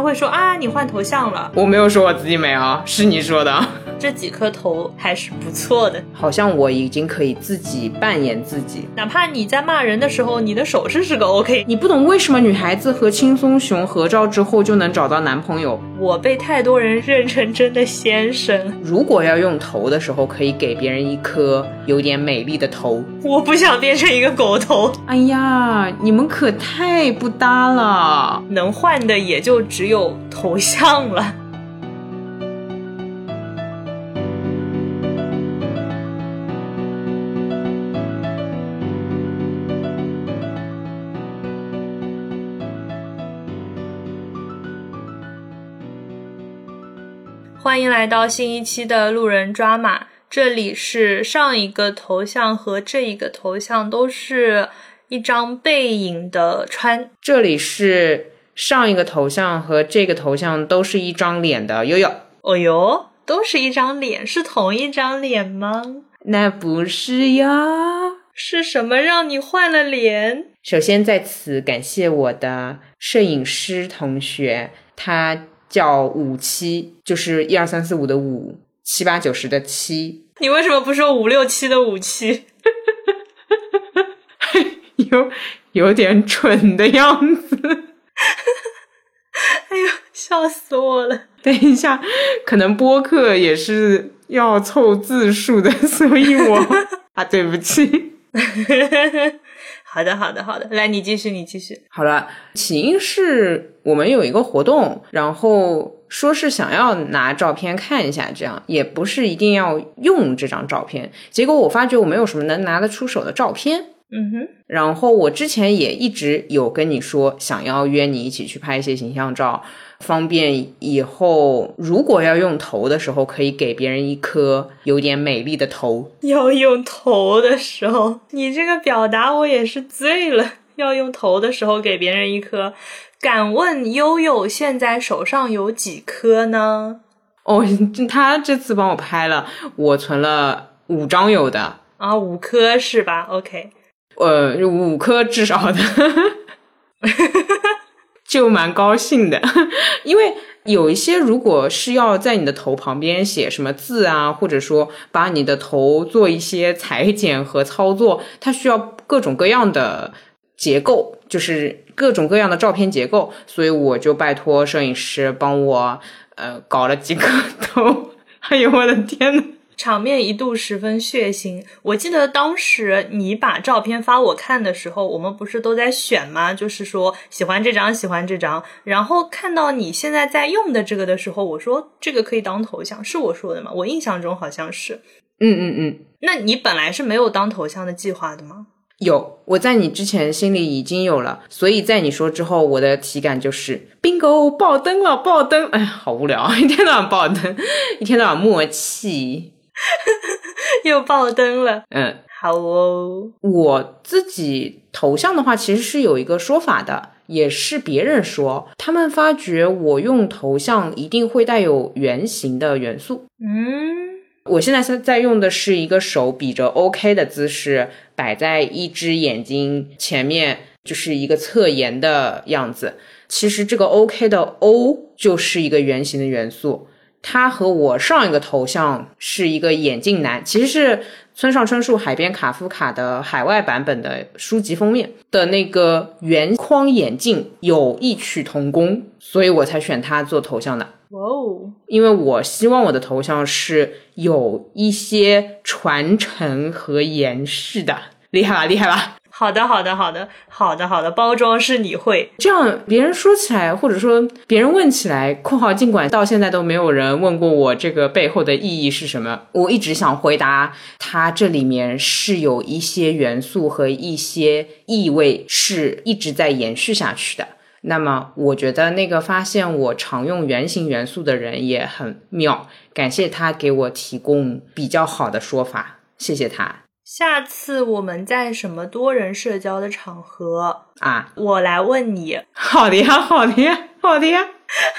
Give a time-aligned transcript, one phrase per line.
[0.00, 1.52] 他会说啊，你换头像了。
[1.54, 3.62] 我没有说我自己美啊，是你说的。
[4.00, 8.88] 这几颗头还是不错的，好像我已经可以自己扮演自己。
[8.96, 11.66] 哪怕你在骂人的时候，你的手势是个 OK。
[11.68, 15.78] 你不懂为什么女孩子和轻松熊合照之后就能找到男朋友？
[15.98, 18.58] 我被太多人认成真的先生。
[18.82, 23.04] 如果要用头的时候，可以给别人一颗有点美丽的头。
[23.22, 24.90] 我不想变成一个狗头。
[25.04, 28.42] 哎呀，你们可太不搭了。
[28.48, 31.34] 能换的也就只有头像了。
[47.62, 54.70] 欢迎来到新一期的路人抓马，这里是上一个头像和这一个头像都是
[55.08, 62.10] 一张背影的川，这里是上一个头像和这个头像都是一张脸的悠悠。
[62.40, 65.82] 哦哟，都是一张脸，是同一张脸吗？
[66.24, 67.54] 那不是呀，
[68.32, 70.46] 是什么让你换了脸？
[70.62, 75.44] 首先在此感谢我的摄影师同学，他。
[75.70, 80.26] 叫五七，就是一二三四五的五，七八九十的七。
[80.40, 82.44] 你为什么不说五六七的五七？
[84.96, 85.30] 有
[85.72, 87.56] 有点蠢的样子。
[89.70, 91.22] 哎呦，笑死我了！
[91.42, 92.02] 等一下，
[92.44, 96.58] 可能播客也是要凑字数的，所以我
[97.14, 98.12] 啊，对不起。
[99.92, 101.76] 好的，好的，好的，来，你继续，你继续。
[101.88, 111.10] 好了，起因是我们有一个活动，然后说是想要拿照片看一下，这样也不是一定要用这张照片。
[111.30, 113.86] 结果我发觉我没有什么能拿得出手的照片。
[114.12, 119.62] 嗯哼，然后我之前也一直有跟你说，想要约你一起去拍一些形象照，
[120.00, 126.10] 方便以后如果要用头的时候，可以给别人一颗有点美丽的头。
[126.22, 130.54] 要用头的时候，你这个表达我也是醉了。
[130.76, 132.72] 要用头的时候给别人一颗，
[133.20, 137.00] 敢问悠悠现在手上有几颗呢？
[137.44, 137.62] 哦，
[138.08, 139.46] 他这次帮我拍了，
[139.76, 143.70] 我存了五张有的啊，五颗是吧？OK。
[144.16, 145.78] 呃，五颗至少的，
[148.30, 149.42] 就蛮高兴的，
[150.04, 150.32] 因为
[150.62, 160.12] 有一些如果是要在你的头旁边写什么字啊，或者说把你的头做一些裁剪和操作，它需要各种各样的
[160.56, 166.00] 结构，就是各种各样的照片结构，所以我就拜托摄影师帮我
[166.36, 167.26] 呃搞了几个
[167.60, 168.10] 头，
[168.48, 169.42] 哎呦我的天呐！
[169.80, 171.64] 场面一度十分血腥。
[171.80, 176.52] 我记得当时你把照片发我看的时候，我们不是都在选吗？
[176.52, 178.62] 就是说喜欢这张，喜欢这张。
[178.84, 183.72] 然后看到你现在在用的这个的时候，我说这个可以当头像，是我说的吗？
[183.74, 185.00] 我印象中好像是。
[185.40, 185.98] 嗯嗯嗯。
[186.20, 188.66] 那你本来是没有当头像的计划的吗？
[188.98, 195.70] 有，我在你之前心里已经有了，所以在你说之后，我的体感就是 bingo 爆灯了，爆灯！
[195.70, 197.56] 哎，好无聊， 一天到晚爆灯，
[197.98, 199.54] 一天到晚默契。
[200.88, 203.30] 又爆灯了，嗯，好哦。
[203.40, 213.26] 我自己头像的话，其实是有一个说法的，也是别人说，他们发觉我用头像一定会带有圆形的元素。
[213.38, 222.94] 嗯，我现在在在用的是一个手比着 OK 的姿势，摆在一只眼睛前面，就是一个侧颜的样子。
[223.28, 226.88] 其实这个 OK 的 O 就是一个圆形的元素。
[227.22, 231.02] 他和我上一个头像是一个眼镜男，其实是
[231.34, 240.86] 村上春树《海边卡夫卡》的海外版本的书籍封面的那个圆框眼镜有异曲同工，所以我才选他做头像的。
[241.10, 241.72] 哇哦！
[241.86, 247.98] 因为我希望我的头像是有一些传承和延续的，
[248.30, 248.66] 厉害吧？
[248.66, 249.16] 厉害吧？
[249.40, 267.48] 好的，好的，好的，好的，好的，包装是你会这样，别人说起来，或者说别人问起来，括号尽管到现在都没有人问过我这个背后的意义是什么，我一直想回答，它这里面是有一些元素和一些意味是一直在延续下去的。
[267.80, 276.79] 那么，我觉得那个发现我常用圆形元素的人也很妙，感谢他给我提供比较好的说法，谢谢他。
[277.12, 281.32] 下次我们在什么多人社交的场合啊？
[281.34, 282.40] 我来问你。
[282.54, 284.46] 好的呀，好的呀，好的呀。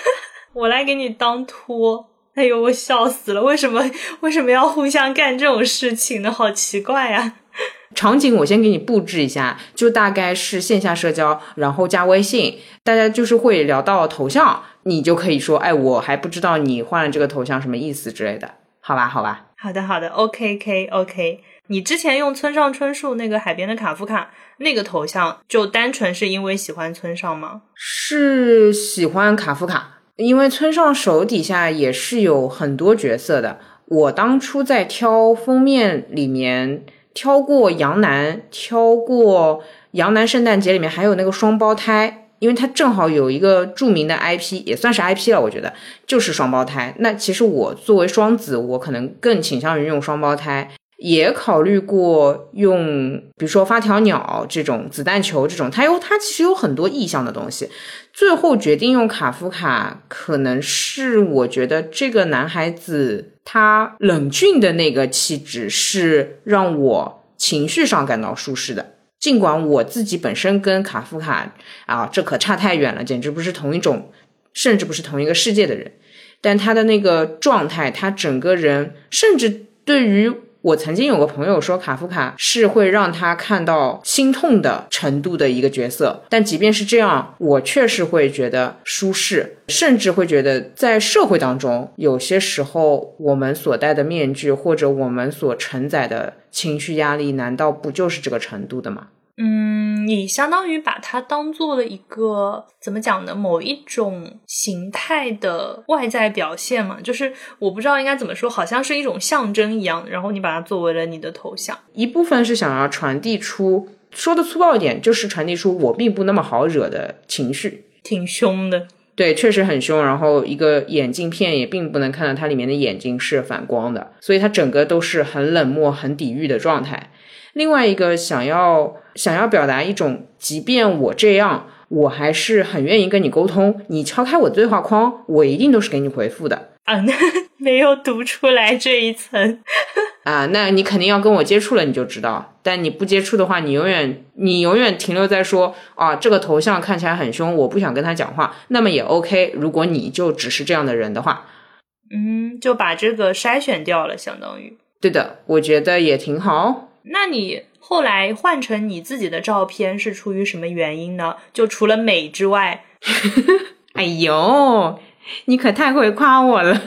[0.51, 2.09] 我来给你当托。
[2.35, 3.41] 哎呦，我笑死了！
[3.41, 6.29] 为什么为什么要互相干这种事情呢？
[6.29, 7.35] 好奇怪呀。
[7.95, 19.45] 场景我先给你布置一下，就大概是线下社交，然后加微信，大家就是会聊到头像，你就可以说，哎，我还不知道你换了这个头像什么意思之类的，好吧，好吧。
[19.63, 21.43] 好的，好的，OK，K，OK。
[21.67, 27.61] 你之前用村上春树那个海边的卡夫卡那个头像，就单纯是因为喜欢村上吗？
[27.75, 33.59] 是喜欢卡夫卡，因为村上手底下也是有很多角色的。
[33.85, 42.20] 我当初在挑封面里面挑过杨楠，挑过杨楠圣诞节里面还有那个双胞胎。
[42.41, 45.71] 因为他正好有一个著名的 IP，也算是 IP 了，我觉得
[46.07, 46.95] 就是双胞胎。
[46.97, 57.69] 那其实我作为双子，我可能更倾向于用双胞胎，也考虑过用，比如说发条鸟这种子弹球这种，它有它其实有很多意象的东西。
[58.11, 68.95] 最后决定用卡夫卡，可能是我觉得这个男孩子他冷峻的那个气质是让我情绪上感到舒适的。
[69.21, 71.53] 尽管我自己本身跟卡夫卡
[71.85, 74.11] 啊，这可差太远了，简直不是同一种，
[74.51, 75.93] 甚至不是同一个世界的人。
[76.41, 86.23] 但他的那个状态，他整个人，甚至对于我曾经有个朋友说，卡夫卡是会让他看到心痛的程度的一个角色。
[86.29, 96.33] 但即便是这样，我确实会觉得舒适，甚至会觉得在社会当中，有些时候我们所戴的面具，或者我们所承载的。
[96.51, 99.07] 情绪压力难道不就是这个程度的吗？
[99.37, 103.33] 嗯，你相当于把它当做了一个怎么讲呢？
[103.33, 110.05] 某一种形态的外在表现嘛，就是我不知道应该怎么说，好像是一种象征一样。
[110.09, 118.87] 然后你把它作为了你的头像，一部分是想要传递出，说的粗暴一点，就是传递出我并不那么好惹的情绪，挺凶的。
[119.15, 120.03] 对，确实很凶。
[120.03, 127.11] 然后一个眼镜片也并不能看到它里面的眼睛是反光的，所以它整个都是很冷漠、很抵御的状态。
[127.53, 133.81] 另外一个想要想要表达一种，即便我这样，我还是很愿意跟你沟通。
[133.87, 136.69] 你敲开我的对话框，我一定都是给你回复的。
[136.85, 137.13] 啊，那
[137.57, 139.61] 没有读出来这一层
[140.25, 142.57] 啊，那你肯定要跟我接触了，你就知道。
[142.63, 148.55] 但你不接触的话，你永远你永远停留在说啊，这个头像看起来很凶，我不想跟他讲话。
[148.69, 151.47] 那么也 OK，如果你就只是这样的人的话，
[152.11, 154.77] 嗯，就把这个筛选掉了，相当于。
[154.99, 156.89] 对的，我觉得也挺好。
[157.03, 161.37] 那你后来换成你自己的照片是出于什么原因呢？
[161.53, 162.83] 就除了美之外，
[163.93, 164.99] 哎呦。
[165.45, 166.81] 你可太会夸我了，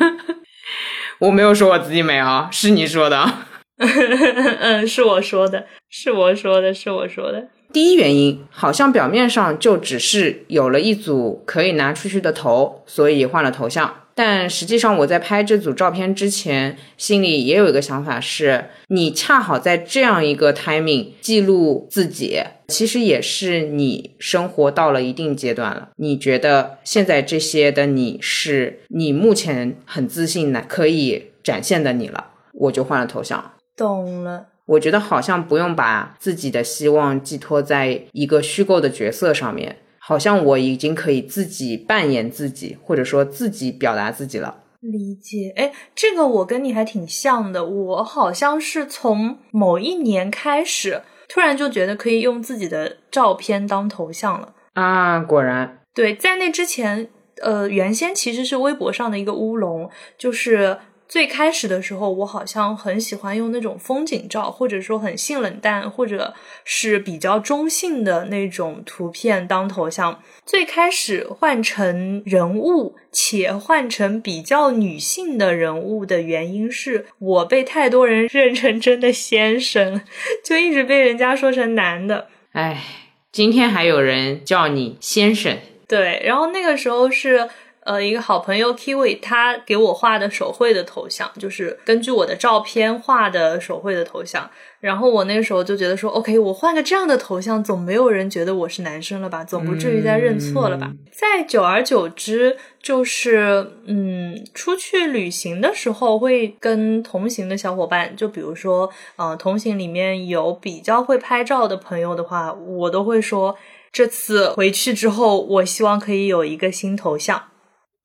[1.19, 3.31] 我没有说我自己美啊，是你说的。
[3.79, 7.49] 嗯，是我说的，是我说的，是我说的。
[7.73, 14.03] 第一原因好像表面上就只是有了一组可以拿出去的头，所以换了头像。
[14.15, 25.91] 但实际上，我在拍这组照片之前，心里也有一个想法：是你恰好在这样一个 timing 记录自己，其实也是你生活到了一定阶段了。
[25.97, 33.53] 你觉得现在这些的你是你目前很自信的可以展现的你了，我就换了头像。
[33.77, 34.47] 懂了。
[34.67, 39.77] 我觉得好像不用把自己的希望寄托在一个虚构的角色上面。
[40.07, 44.63] 好像我已经可以自己扮演自己，或者说自己表达自己了。
[44.81, 47.65] 理解，哎，这个我跟你还挺像的。
[47.65, 55.21] 我好像是从某一年开始，突然就觉得可以用自己的照片当头像了啊！
[55.21, 57.09] 果然，对，在那之前，
[57.43, 59.89] 呃，原先其实是微博上的一个乌龙，
[60.19, 60.77] 就是。
[61.07, 66.35] 最开始的时候，我好像很喜欢用那种风景照，或者说很性冷淡，或者
[66.65, 70.23] 是比较中性的那种图片当头像。
[70.47, 80.01] 最开始换成人物，且换成比较女性的人物的原因是我被太多人认成真的先生，
[80.43, 82.29] 就一直被人家说成男的。
[82.53, 82.83] 哎，
[83.31, 85.59] 今天还有人叫你先生。
[85.87, 87.51] 对，然后那个时候是。
[87.85, 94.51] 呃，一个好朋友 Kiwi，他给我画的手绘的头像，就是根据我的照片画的手绘的头像。
[94.81, 99.45] 然后我那个时候就觉得说，OK，我换个这样的头像，总没有人觉得我是男生了吧？
[99.45, 100.93] 总不至于再认错了吧？
[101.11, 113.57] 再久而久之，就是嗯，出去旅行的时候，会跟同行的小伙伴，就比如说，呃，同行里面有比较会拍照的朋友的话，我都会说，
[113.93, 117.43] 这次回去之后，我希望可以有一个新头像。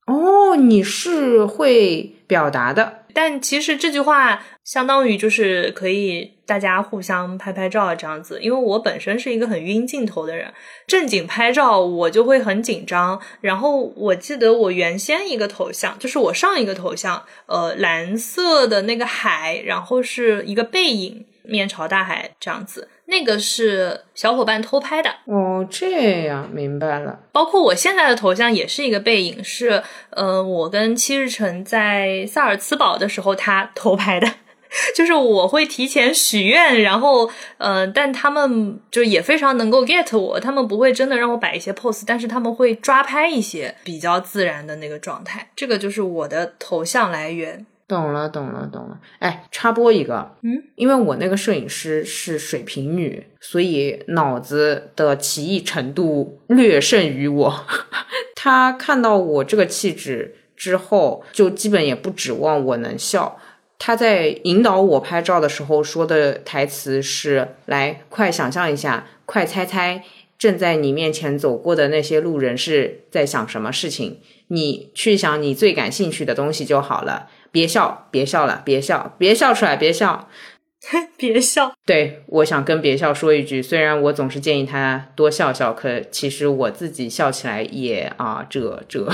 [0.09, 8.39] 哦，你是会表达的，但其实这句话相当于就是可以大家互相拍拍照这样子。
[8.41, 10.51] 因为我本身是一个很晕镜头的人，
[10.87, 13.21] 正经拍照我就会很紧张。
[13.41, 21.27] 然后我记得我原先一个头像，就是我上一个头像，呃，蓝色的那个海，然后是一个背影。
[21.41, 22.87] 面朝大海这样子。
[23.09, 27.19] 那个是小伙伴偷拍的哦，这样明白了。
[27.31, 34.27] 包括我现在的头像也是一个背影，是呃，我跟七日城在萨尔茨堡的时候他偷拍的。
[34.95, 45.49] 就是我会提前许愿，然后呃，但他们就也非常能够 get 我，他们不会真的让我摆一些 pose，但是他们会抓拍一些比较自然的那个状态。
[45.55, 47.65] 这个就是我的头像来源。
[47.89, 49.00] 懂了，懂了，懂了。
[49.17, 57.65] 哎，插播一个，嗯，因为我那个摄影师是水瓶女，所以脑子的奇异程度略胜于我。
[58.36, 63.39] 他看到我这个气质之后，就基本也不指望我能笑。
[63.79, 70.03] 他在引导我拍照的时候说的台词是：“来，快想象一下，快猜猜，
[70.38, 74.19] 正在你面前走过的那些路人是在想什么事情？
[74.50, 80.29] 你去想你最感兴趣的东西就好了。”别笑，别笑了，别笑，别笑出来，别笑，
[81.17, 81.73] 别笑。
[81.85, 89.05] 对，我想跟别笑说一句，虽然我总是建议他多笑笑，可其实我自己笑起来也啊，这这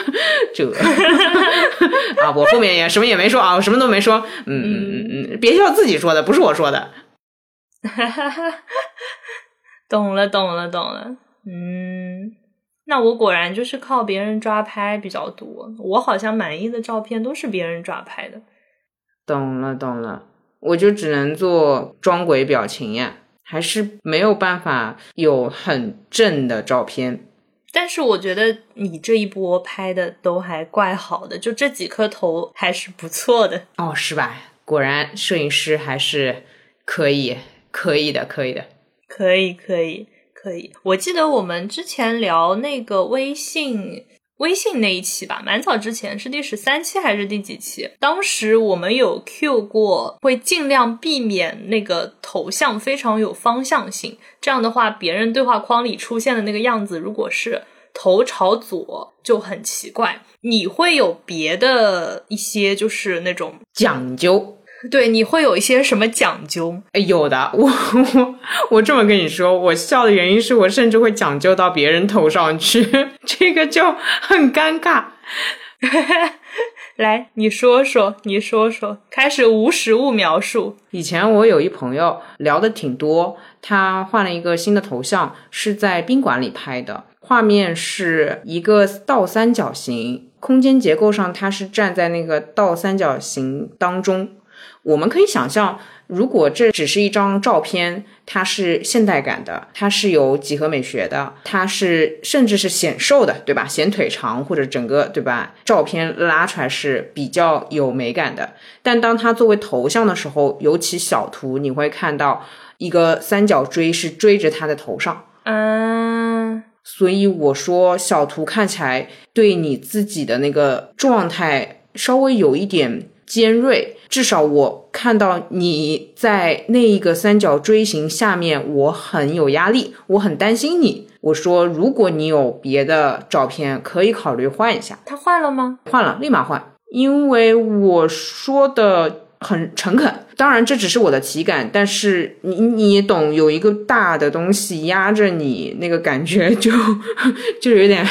[0.54, 0.70] 这
[2.22, 4.24] 啊，我后面也什么也没说啊，我什么都没说。
[4.46, 6.90] 嗯嗯嗯嗯，别笑，自己说的，不是我说的。
[7.82, 8.42] 哈哈哈，
[9.88, 11.16] 懂了，懂了，懂了。
[11.46, 12.45] 嗯。
[12.86, 18.40] 那我果然就是靠别人抓拍比较多，我好像满意的照片都是别人抓拍的。
[19.26, 20.24] 懂了懂了，
[20.60, 27.26] 我就只能做装鬼表情呀，还是没有办法有很正的照片。
[27.72, 33.64] 但是我觉得你这一波拍的都还怪好的，就这几颗头还是不错的。
[33.76, 34.36] 哦，是吧？
[34.64, 36.44] 果然摄影师还是
[36.84, 37.36] 可以，
[37.70, 38.64] 可以的，可以的，
[39.08, 40.06] 可以，可以。
[40.46, 44.04] 可以，我记得我们之前聊那个微信
[44.36, 47.90] 微信那一期吧，蛮早之前，是第十三期还是第几期？
[47.98, 57.62] 当时我们有 Q 过，会尽量避免那个头像非常有方向性，这样的话，别人对话框里出现的那个样子，如果是
[57.92, 60.22] 头朝左，就很奇怪。
[60.42, 64.55] 你会有别的一些就是那种讲究？
[64.90, 66.82] 对，你会有一些什么讲究？
[66.92, 67.68] 哎，有的，我
[68.14, 68.34] 我
[68.70, 72.86] 我这么跟你说，我笑的原因是我甚至会讲究到别人头上去，
[73.24, 75.04] 这个就很尴尬。
[76.96, 80.76] 来，你说说，你说说，开始无实物描述。
[80.90, 94.30] 以前我有一朋友聊的挺多，他换了一个新的头像，是在宾馆里拍的，画面是一个倒三角形，空间结构上他是站在那个倒三角形当中。
[94.86, 95.76] 我们可以想象，
[96.06, 103.66] 如果这只是一张照片，它是现代感的，它是有几何美学的，它是甚至是显瘦的，对吧？
[103.66, 105.54] 显腿长或者整个，对吧？
[105.64, 108.52] 照片拉出来是比较有美感的。
[108.80, 112.46] 但当它作为头像的时候，尤其小图，你会看到
[112.78, 115.24] 一个三角锥是追着它的头上。
[115.42, 123.08] 嗯，所以我说小图看起来对你自己的那个状态稍微有一点。
[123.26, 131.06] 尖锐，至少我看到你在那一个三角锥形下面，我很有压力，我很担心你。
[131.20, 134.98] 我说，如果你有别的照片，可以考虑换一下。
[135.04, 135.80] 他换了吗？
[135.90, 136.72] 换了，立马换。
[136.92, 146.70] 因为我说的很诚恳，当然这只是我的体感，但是你你懂，有一个大的东西压着你，那个感觉就
[147.60, 148.06] 就有点，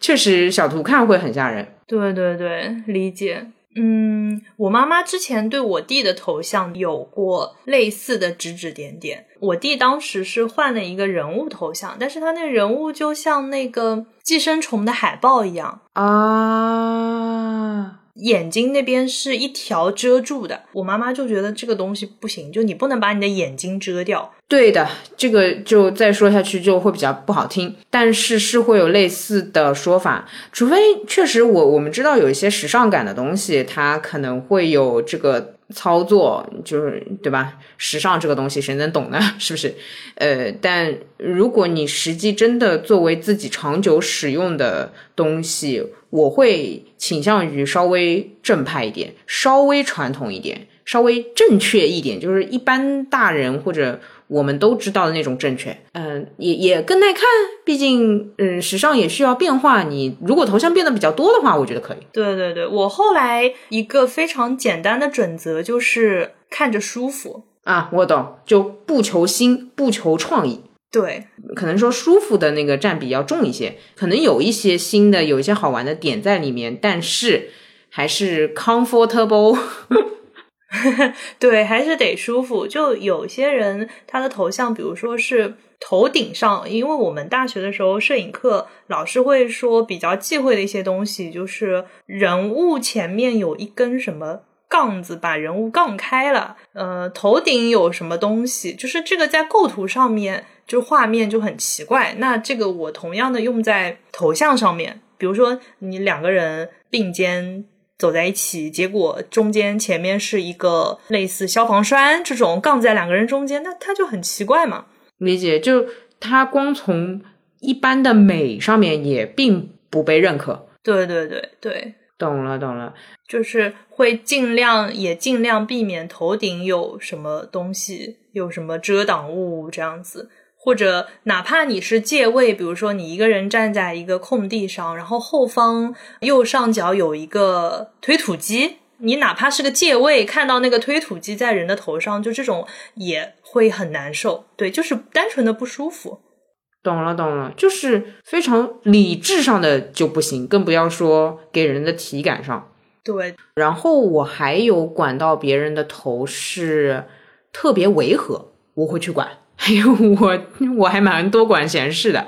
[0.00, 1.68] 确实小图看会很吓人。
[1.86, 3.46] 对对对，理解。
[3.76, 9.26] 嗯，我妈妈之前对我弟的头像有过类似的指指点点。
[9.40, 18.00] 我弟当时是换了一个人物头像，但是他那人物就像那个寄生虫的海报一样啊。
[18.14, 24.32] 眼睛那边是一条遮住的，我妈妈就觉得这个东西不行，就你不能把你的眼睛遮掉。
[24.46, 30.76] 对的，这个就再说下去就会比较不好听，但是是会有类似的说法，除非
[31.08, 37.58] 确实我我们知道有一些时尚感的东西，它可能会有这个操作，就是对吧？
[37.76, 39.18] 时尚这个东西谁能懂呢？
[39.38, 39.74] 是不是？
[40.14, 54.00] 呃，但如果你实际真的作为自己长久使用的东西，我会倾向于稍微正派一点，稍微传统一点，稍微正确一点，就是一般大人或者
[54.34, 55.76] 我们都知道的那种正确。
[55.92, 57.22] 嗯，也也更耐看，
[57.64, 59.84] 毕竟嗯，时尚也需要变化。
[59.84, 61.98] 你如果头像变得比较多的话，我觉得可以。
[62.12, 70.62] 对对对，我后来一个非常简单的准则就是看着舒服啊，我懂，就不求新，不求创意。
[70.90, 77.50] 对，可能说舒服的那个占比要重一些，可能有一些新的、有一些好玩的点在里面，但是
[77.88, 79.56] 还是 comfortable。
[81.38, 82.66] 对，还是得舒服。
[82.66, 96.56] 就有些人他的头像，比如说是头顶上，因为我们大学的时候摄影课老师会说比较忌讳的一些东西，就是人物前面有一根什么杠子，把人物杠开了。
[96.72, 102.14] 呃，头顶有什么东西，就是这个在构图上面就画面就很奇怪。
[102.18, 107.64] 那这个我同样的用在头像上面，比如说你两个人并肩。
[107.98, 114.86] 走在一起，结果中间前面是一个类似消防栓这种杠在两个人中间，那他就很奇怪嘛。
[115.18, 115.86] 理解，就
[116.18, 117.22] 他光从
[117.60, 120.66] 一般的美上面也并不被认可。
[120.82, 122.92] 对对对对，懂了懂了，
[123.28, 130.28] 就是会尽量也尽量避免头顶有什么东西，有什么遮挡物这样子。
[130.64, 144.46] 或者哪怕你是借位，比如说你一个人站在一个空地上，然后后方右上角有一个推土机，你哪怕是个借位，看到那个推土机在人的头上，就这种也会很难受。
[144.56, 146.20] 对，就是单纯的不舒服。
[146.82, 152.72] 懂了，懂了，就是非常理智上的就不行，更不要说给人的体感上。
[153.04, 157.04] 对，然后我还有管到别人的头是
[157.52, 159.28] 特别违和，我会去管。
[159.56, 160.38] 还有我，
[160.78, 162.26] 我还蛮多管闲事的，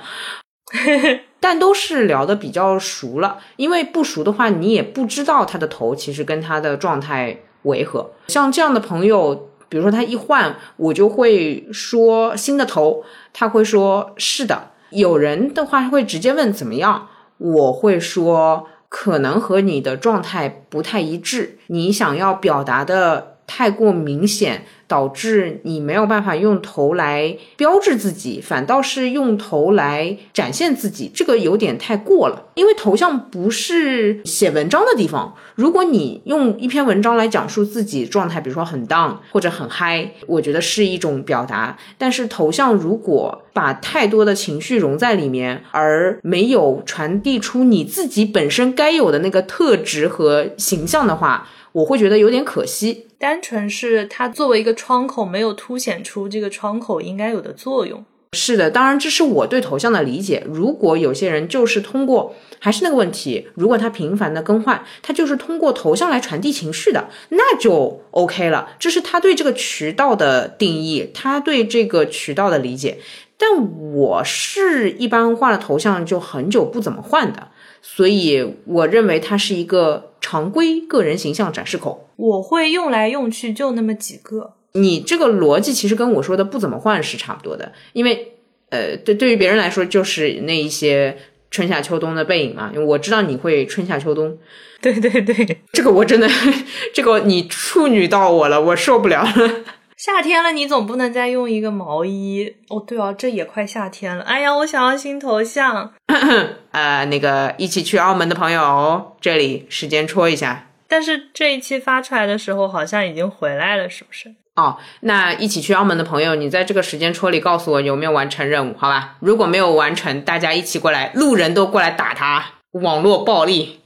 [1.40, 3.38] 但都是聊的比较熟了。
[3.56, 8.12] 因为不熟的话，你也不知道他的头其实跟他的状态违和。
[8.28, 14.70] 像这样的朋友，比如说他一换，我就会说新的头，他会说是的。
[14.90, 24.64] 有人的话会直接问怎么样，我会说可能和你的状态不太一致，你想要表达的太过明显。
[24.88, 32.44] 导致你没有办法用头来标志自己，反倒是用头来展现自己，这个有点太过了。
[32.54, 35.34] 因为头像不是写文章的地方。
[35.56, 41.76] 如果你用一篇文章来讲述自己状态，比如说很 down 或者很嗨，我觉得是一种表达。
[41.98, 53.06] 但是头像如果把太多的情绪融在里面，而没有传递出你自己本身该有的那个特质和形象的话，我会觉得有点可惜。
[53.18, 58.02] 单纯是它作为一个窗口，没有凸显出这个窗口应该有的作用。
[58.32, 60.42] 是的，当然这是我对头像的理解。
[60.46, 68.70] 如果有些人就是通过，还是那个问题，如果他频繁的更换，他就是通过头像来传递情绪的，那就 OK 了。
[68.78, 72.98] 这是他对这个渠道的定义，他对这个渠道的理解。
[73.36, 77.48] 但我是一般换了头像就很久不怎么换的。
[77.82, 82.08] 所以我认为它是一个常规个人形象展示口。
[82.16, 84.54] 我会用来用去就那么几个。
[84.72, 88.32] 你这个逻辑其实跟我说的不怎么换是差不多的，因为
[88.70, 91.16] 呃，对对于别人来说就是那一些
[91.52, 92.72] 春夏秋冬的背影嘛。
[92.74, 94.36] 因为我知道你会春夏秋冬。
[94.80, 96.28] 对对对，这个我真的，
[96.92, 99.50] 这个你处女到我了，我受不了了。
[99.96, 102.78] 夏天了，你总不能再用一个毛衣哦。
[102.86, 104.22] 对啊，这也快夏天了。
[104.24, 105.94] 哎呀，我想要新头像。
[106.70, 110.68] 呃，那个一起去澳门的朋友，这里时间戳一下。
[110.86, 114.34] 但是这一期发出来的时候，好像已经回来了，是不是？
[114.56, 119.16] 哦，那一起去澳门的朋友，你在这个时间戳里告诉我有没有完成任务，好吧？
[119.20, 123.80] 如果没有完成，大家一起过来，路人都过来打他，网络暴力。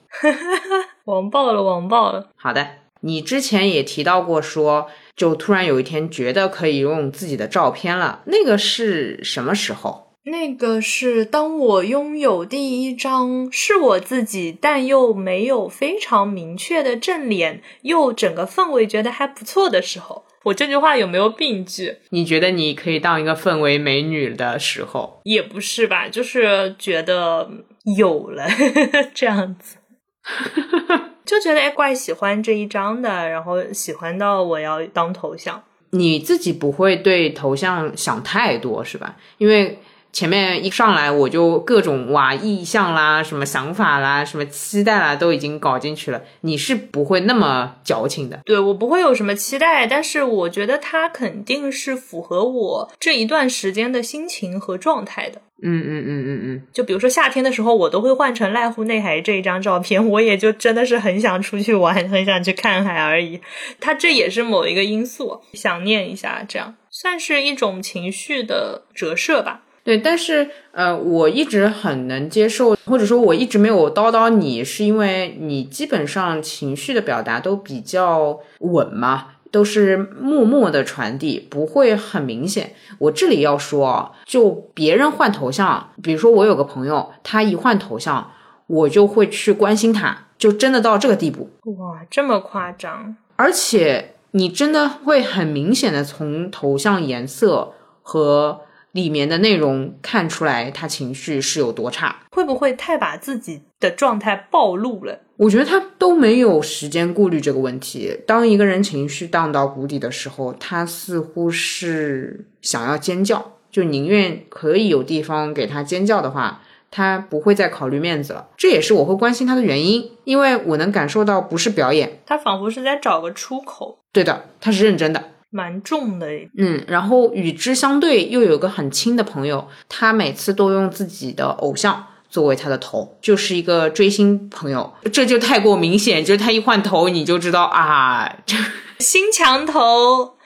[1.07, 2.31] 网暴了，网暴了。
[2.35, 2.67] 好的，
[3.03, 4.89] 你之前也提到过说。
[5.21, 10.17] 就突然有一天觉得可以用自己的照片了，那个是什么时候？
[10.25, 20.25] 那个是当我拥有第一张是我自己，但又没有非常明确的正脸，又整个氛围觉得还不错的时候。
[20.45, 21.99] 我这句话有没有病句？
[22.09, 25.21] 你觉得你可以当一个氛围美女的时候？
[25.25, 27.51] 也不是吧，就是觉得
[27.95, 28.49] 有了
[29.13, 29.77] 这样子。
[31.31, 35.63] 就觉得哎，怪喜欢这一张的，然后喜欢到我要当头像。
[35.91, 39.15] 你自己不会对头像想太多是吧？
[39.39, 39.79] 因为
[40.13, 46.21] 前面一上来我就各种哇意向啦、什么想法啦、什么期待啦，都已经搞进去了。
[46.41, 48.41] 你是不会那么矫情的。
[48.45, 55.41] 对我不会有什么期待，但是我觉得它肯定是符合我这一段时间的心情和状态的。
[55.63, 63.39] 嗯嗯嗯嗯嗯，就比如说夏天的时候，我都会换成濑户内海这一张照片，我也就真的是很想出去玩，很想去看海而已。
[63.79, 69.61] 它这也是某一个因素，想念一下，这样算是一种情绪的折射吧。
[69.83, 79.29] 对，但是呃，我一直很能接受，或者说我一直没有叨叨你，是因为你基本上情绪的表达都比较稳嘛。
[79.53, 82.73] 都是默默的传递，不会很明显。
[82.99, 88.31] 我这里要说，就别人换头像，比如说我有个朋友，他一换头像，
[88.69, 91.51] 我就会去关心他，就真的到这个地步。
[91.65, 93.17] 哇，这么夸张！
[93.35, 98.61] 而且你真的会很明显的从头像颜色和
[98.93, 102.17] 里面的内容看出来他情绪是有多差。
[102.31, 105.21] 会不会太把自己的状态暴露了？
[105.37, 108.19] 我觉得他都没有时间顾虑这个问题。
[108.27, 118.49] 当一个人情绪荡到谷底的时候，他似乎是想要尖叫，就宁愿可以有地方给他尖叫的话，他不会再考虑面子了。
[118.57, 125.30] 这也是我会关心他的原因，因为我能感受到不是表演，他仿佛是在找个出口，对的，他是认真的。
[125.51, 126.27] 蛮重的。
[126.57, 138.57] 嗯，然后与之相对又有一个很亲的朋友，他每次都用自己的偶像作为他的头，就是一个追星朋友，这就太过明显，就是他一换头你就知道啊，这
[138.99, 140.37] 新墙头，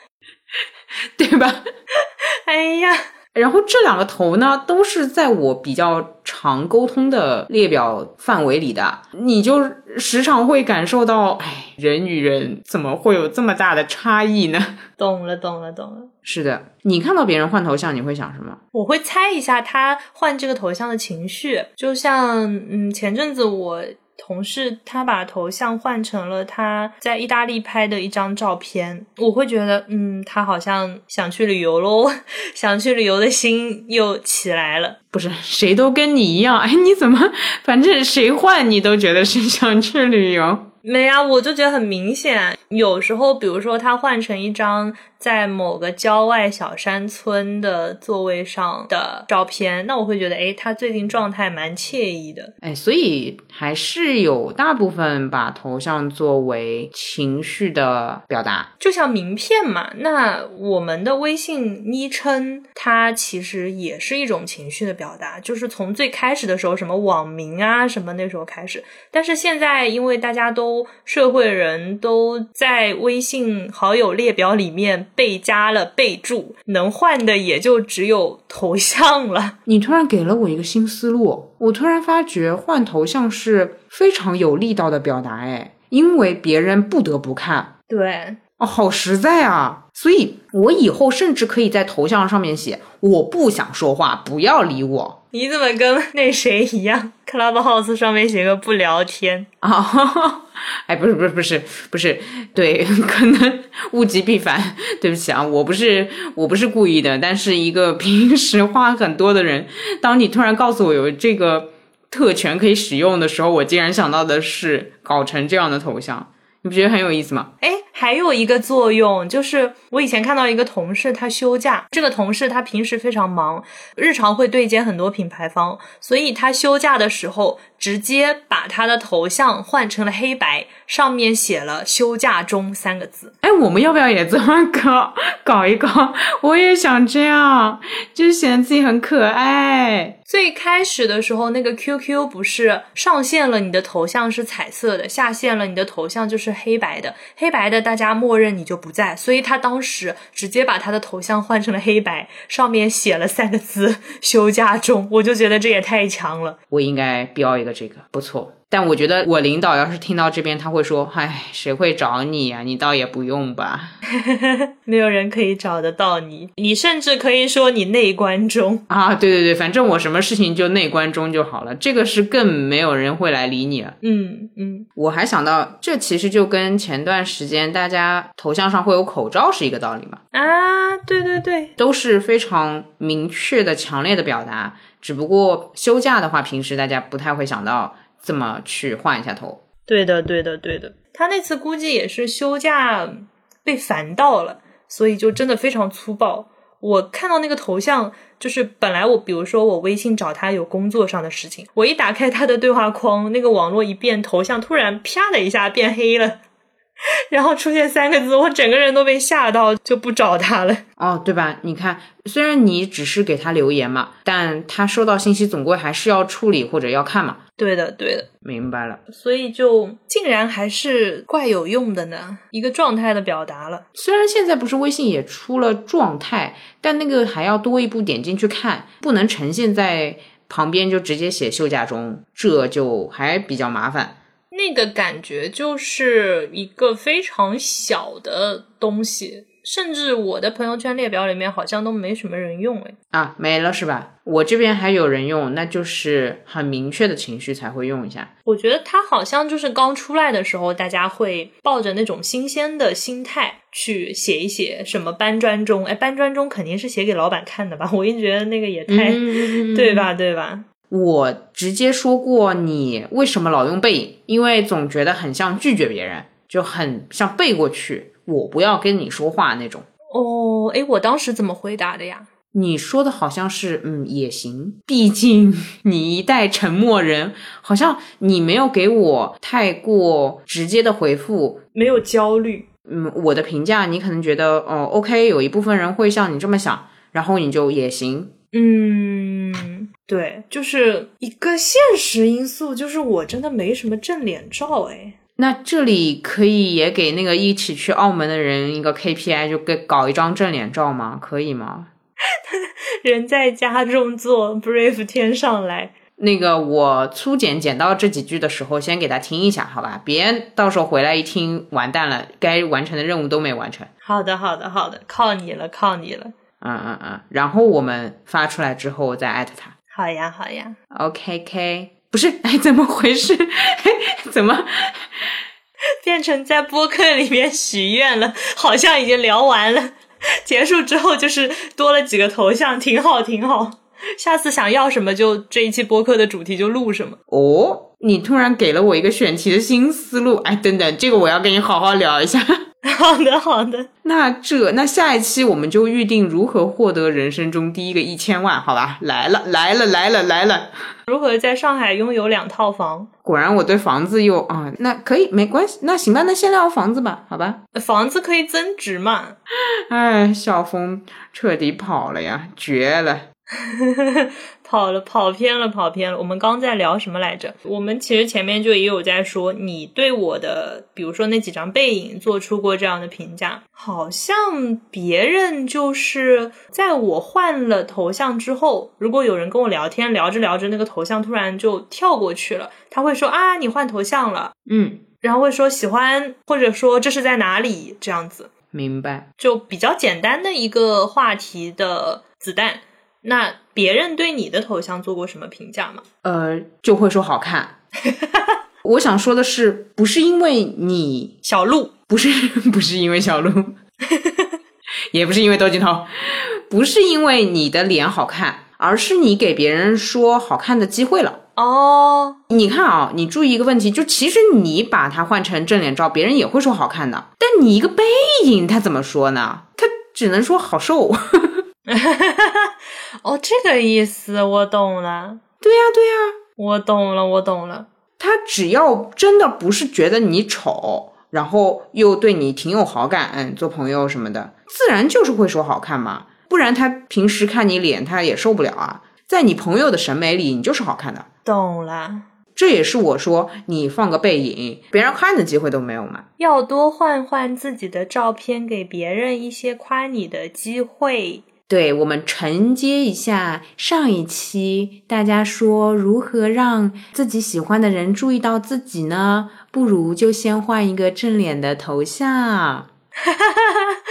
[1.18, 1.62] 对吧？
[2.46, 2.96] 哎呀，
[3.34, 14.58] 然后这两个头呢，都是在我比较常沟通的列表范围里的，你就时常会感受到，哎，人与人怎么会有这么大的差异呢？
[14.96, 15.96] 懂了，懂了，懂了。
[16.22, 18.56] 是的，你看到别人换头像，你会想什么？
[18.72, 23.82] 我会猜一下他换这个头像的情绪，就像嗯，前阵子我
[24.16, 32.10] 同事他把头像换成了他在意大利拍的一张照片，我会觉得嗯，他好像想去旅游喽，
[32.54, 34.98] 想去旅游的心又起来了。
[35.10, 37.20] 不是谁都跟你一样，哎，你怎么
[37.62, 40.58] 反正谁换你都觉得是想去旅游？
[40.86, 42.56] 没啊，我就觉得很明显。
[42.68, 44.92] 有时候，比如说他换成一张
[45.24, 52.52] 在某个郊外小山村的座位上的照片，那我会觉得，诶，他最近状态蛮惬意的。
[52.60, 59.90] 哎，所以还是有大部分把头像作为情绪的表达，就像名片嘛。
[59.96, 68.84] 那我们的微信昵称，它其实也是一种情绪的表达，就是从最开始的时候，什么网名啊，什么那时候开始。
[69.10, 79.58] 但是现在，因为大家都社会人都在微信好友列表里面被加了备注，能换的也就只有头像了。
[79.66, 89.83] 你突然给了我一个新思路，我突然发觉换头像是非常有力道的表达，哎，因为别人不得不看，对，哦，好实在啊！
[89.96, 100.42] 所以我以后甚至可以在头像上面写“我不想说话，不要理我你怎么跟那谁一样？Clubhouse 上面写个不聊天，”啊。
[100.86, 102.20] 哎，不是，不是，不是，不是，
[102.54, 103.60] 对，可能
[103.92, 104.76] 物极必反。
[105.00, 107.18] 对不起啊，我不是，我不是故意的。
[107.18, 109.66] 但是一个平时话很多的人，
[110.00, 111.70] 当你突然告诉我有这个
[112.10, 116.32] 特权可以使用的时候，我竟然想到的是搞成这样的头像，
[116.64, 117.50] 你不觉得很有意思吗？
[117.60, 123.62] 哎，还有一个作用就是，我以前看到一个同事他休假，这个同事他平时非常忙，
[123.96, 133.34] 日常会对接很多品牌方，所以他休假的时候直接把他的头像换成了黑白，上面写了“休假中”三个字。
[133.42, 135.12] 哎，我们要不要也这么搞
[135.44, 136.14] 搞一搞？
[136.40, 137.78] 我也想这样，
[138.14, 140.18] 就是显得自己很可爱。
[140.24, 147.14] 最开始的时候，那个 QQ 不是上线了，你的头像是彩色的；下线了，你的头像就是黑白的。
[147.36, 155.08] 黑白的大家默认你就不在，所以他当时直接把他的头像换成了黑白，上面写了三个字“休假中”。
[155.12, 156.58] 我就觉得这也太强了。
[156.68, 158.52] 我应该标一个这个，不错。
[158.74, 162.62] 但我觉得我领导要是听到这边，他会说：“唉，谁会找你呀？
[162.64, 163.90] 你倒也不用吧。
[164.82, 171.72] 没有人可以找得到你，你甚至可以说你内关中。”啊，对对对，反正我什么事情就内关中就好了。
[171.76, 173.94] 这个是更没有人会来理你了。
[174.02, 184.74] 嗯嗯，我还想到，这其实就跟前段时间大家头像上会有口罩是一个道理嘛，啊，对对对，都是非常明确的、强烈的表达。
[185.00, 189.62] 只不过休假的话，平时大家不太会想到这么去换一下头。
[189.86, 190.92] 对的对的对的。
[191.12, 193.08] 他那次估计也是休假
[193.62, 194.58] 被烦到了，
[194.88, 196.48] 所以就真的非常粗暴。
[196.80, 206.40] 我看到那个头像，就是本来我比如说我微信找他有工作上的事情，我一打开他的对话框，那个网络一变，头像突然啪的一下变黑了，
[207.30, 210.76] 然后出现三个字，我整个人都被吓到，就不找他了。
[210.96, 211.58] 哦，对吧？
[211.62, 217.38] 你看，虽然你只是给他留言嘛，但他收到信息总归还是要处理或者要看嘛。
[217.56, 218.98] 对的对的，明白了。
[219.12, 223.86] 所以就竟然还是怪有用的呢，一个状态的表达了。
[223.94, 234.16] 虽然现在不是微信也出了状态，但那个还要多一步点进去看，不能呈现在旁边就直接写休假中，这就还比较麻烦。
[234.50, 242.94] 那个感觉就是一个非常小的东西，甚至我的朋友圈列表里面好像都没什么人用哎。
[243.10, 244.16] 啊，没了是吧？
[244.24, 248.34] 我这边还有人用，那就是很明确的情绪才会用一下。
[248.44, 257.90] 我觉得它好像就是刚出来的时候，大家会抱着那种新鲜的心态去写一写什么搬砖中，哎，搬砖中肯定是写给老板看的吧？
[257.92, 259.10] 我一直觉得那个也太，
[259.76, 260.14] 对吧？
[260.14, 260.64] 对吧？
[260.90, 264.16] 我直接说过，你为什么老用背影？
[264.26, 268.12] 因为总觉得很像拒绝别人，就很像背过去。
[268.26, 269.82] 我不要跟你说话那种
[270.12, 272.26] 哦，哎，我当时怎么回答的呀？
[272.56, 282.68] 你说的好像是嗯也行，毕竟你一代沉默人，好像你没有给我太过直接的回复，没有焦虑。
[282.88, 288.30] 嗯，我的评价你可能觉得哦，OK，有一部分人会像你这么想，然后你就也行。
[288.52, 295.14] 嗯，对，就是一个现实因素，就是我真的没什么正脸照，哎。
[295.36, 301.18] 那这里可以也给那个一起去澳门的人一个 KPI，就给搞一张正脸照吗？
[301.20, 301.88] 可以吗？
[303.02, 305.92] 人在家中坐，Brave 天上来。
[306.16, 310.00] 那个我粗剪剪到这几句的时候，先给他听一下，好吧？
[310.04, 313.84] 别到时候回来一听，完蛋了，该完成的任务都没完成。
[314.00, 316.26] 好的，好的，好的，靠你了，靠你了。
[316.60, 319.72] 嗯嗯嗯，然后我们发出来之后再艾特他。
[319.94, 320.76] 好呀，好呀。
[320.96, 323.36] OKK，不是，哎，怎么回事？
[324.30, 324.64] 怎么？
[326.04, 329.94] 变成在播客里面许愿了， 好像已经聊完了。
[330.44, 333.68] 结束之后就是多了几个头像，挺好，挺好。
[334.16, 337.18] 下次想要什么就这一期播客的主题就录什么。
[337.26, 340.36] 哦，你突然给了我一个选题的新思路。
[340.44, 342.38] 哎，等等，这个我要跟你好好聊一下。
[342.98, 343.86] 好的，好的。
[344.02, 348.98] 那这那下一期我们就预定如何获得人生中第一个一千万，好吧？
[349.00, 350.68] 来了，来了，来了，来了。
[351.06, 353.06] 如何在上海拥有两套房？
[353.22, 357.60] 果然我对房子又啊，那可以没关系，那行吧，那先聊房子吧，好吧？
[357.80, 359.28] 房子可以增值嘛？
[359.88, 361.00] 哎，小峰
[361.32, 363.18] 彻底跑了呀，绝了。
[364.64, 366.18] 跑了，跑偏了，跑偏了。
[366.18, 367.54] 我们刚在聊什么来着？
[367.62, 373.62] 我们其实前面就也有在说，你对我的，比如说那几张背影，做出过这样的评价。
[373.70, 388.50] 好像别人就是在我换了头像之后，如果有人跟我聊天，聊着聊着，那个头像突然就跳过去了，他会说啊，你换头像了，嗯，然后会说喜欢，或者说这是在哪里这样子。
[388.70, 392.80] 明白，就比较简单的一个话题的子弹。
[393.26, 396.02] 那别人对你的头像做过什么评价吗？
[396.22, 397.80] 呃，就会说好看。
[398.84, 402.28] 我想说的是，不是因为你小鹿，不是
[402.70, 403.50] 不是因为小鹿，
[405.12, 406.06] 也不是因为窦靖涛，
[406.68, 411.40] 不是因为你的脸好看，而是你给别人说好看的机会了。
[411.56, 418.04] 哦，你看啊，你注意一个问题，就其实你把它换成正脸照，别人也会说好看的，但你一个背
[418.44, 419.62] 影，他怎么说呢？
[419.78, 421.10] 他只能说好瘦。
[423.22, 425.38] 哦，这个意思我懂了。
[425.60, 426.12] 对呀，对呀，
[426.56, 427.86] 我懂了，我懂了。
[428.18, 436.26] 他只要真的不是觉得你丑，然后又对你挺有好感，做朋友什么的，自然就是会说好看嘛。
[436.48, 439.02] 不然他平时看你脸，他也受不了啊。
[439.26, 441.26] 在你朋友的审美里，你就是好看的。
[441.44, 442.22] 懂了。
[442.54, 446.26] 这也是我说你放个背影，别人看的机会都没有嘛。
[446.36, 451.42] 要多换换自己的照片，给别人一些夸你的机会。
[451.66, 459.48] 对我们承接一下上一期，大家说如何让自己喜欢的人注意到自己呢？
[459.72, 462.28] 不如就先换一个正脸的头像。
[463.16, 464.03] 哈哈哈哈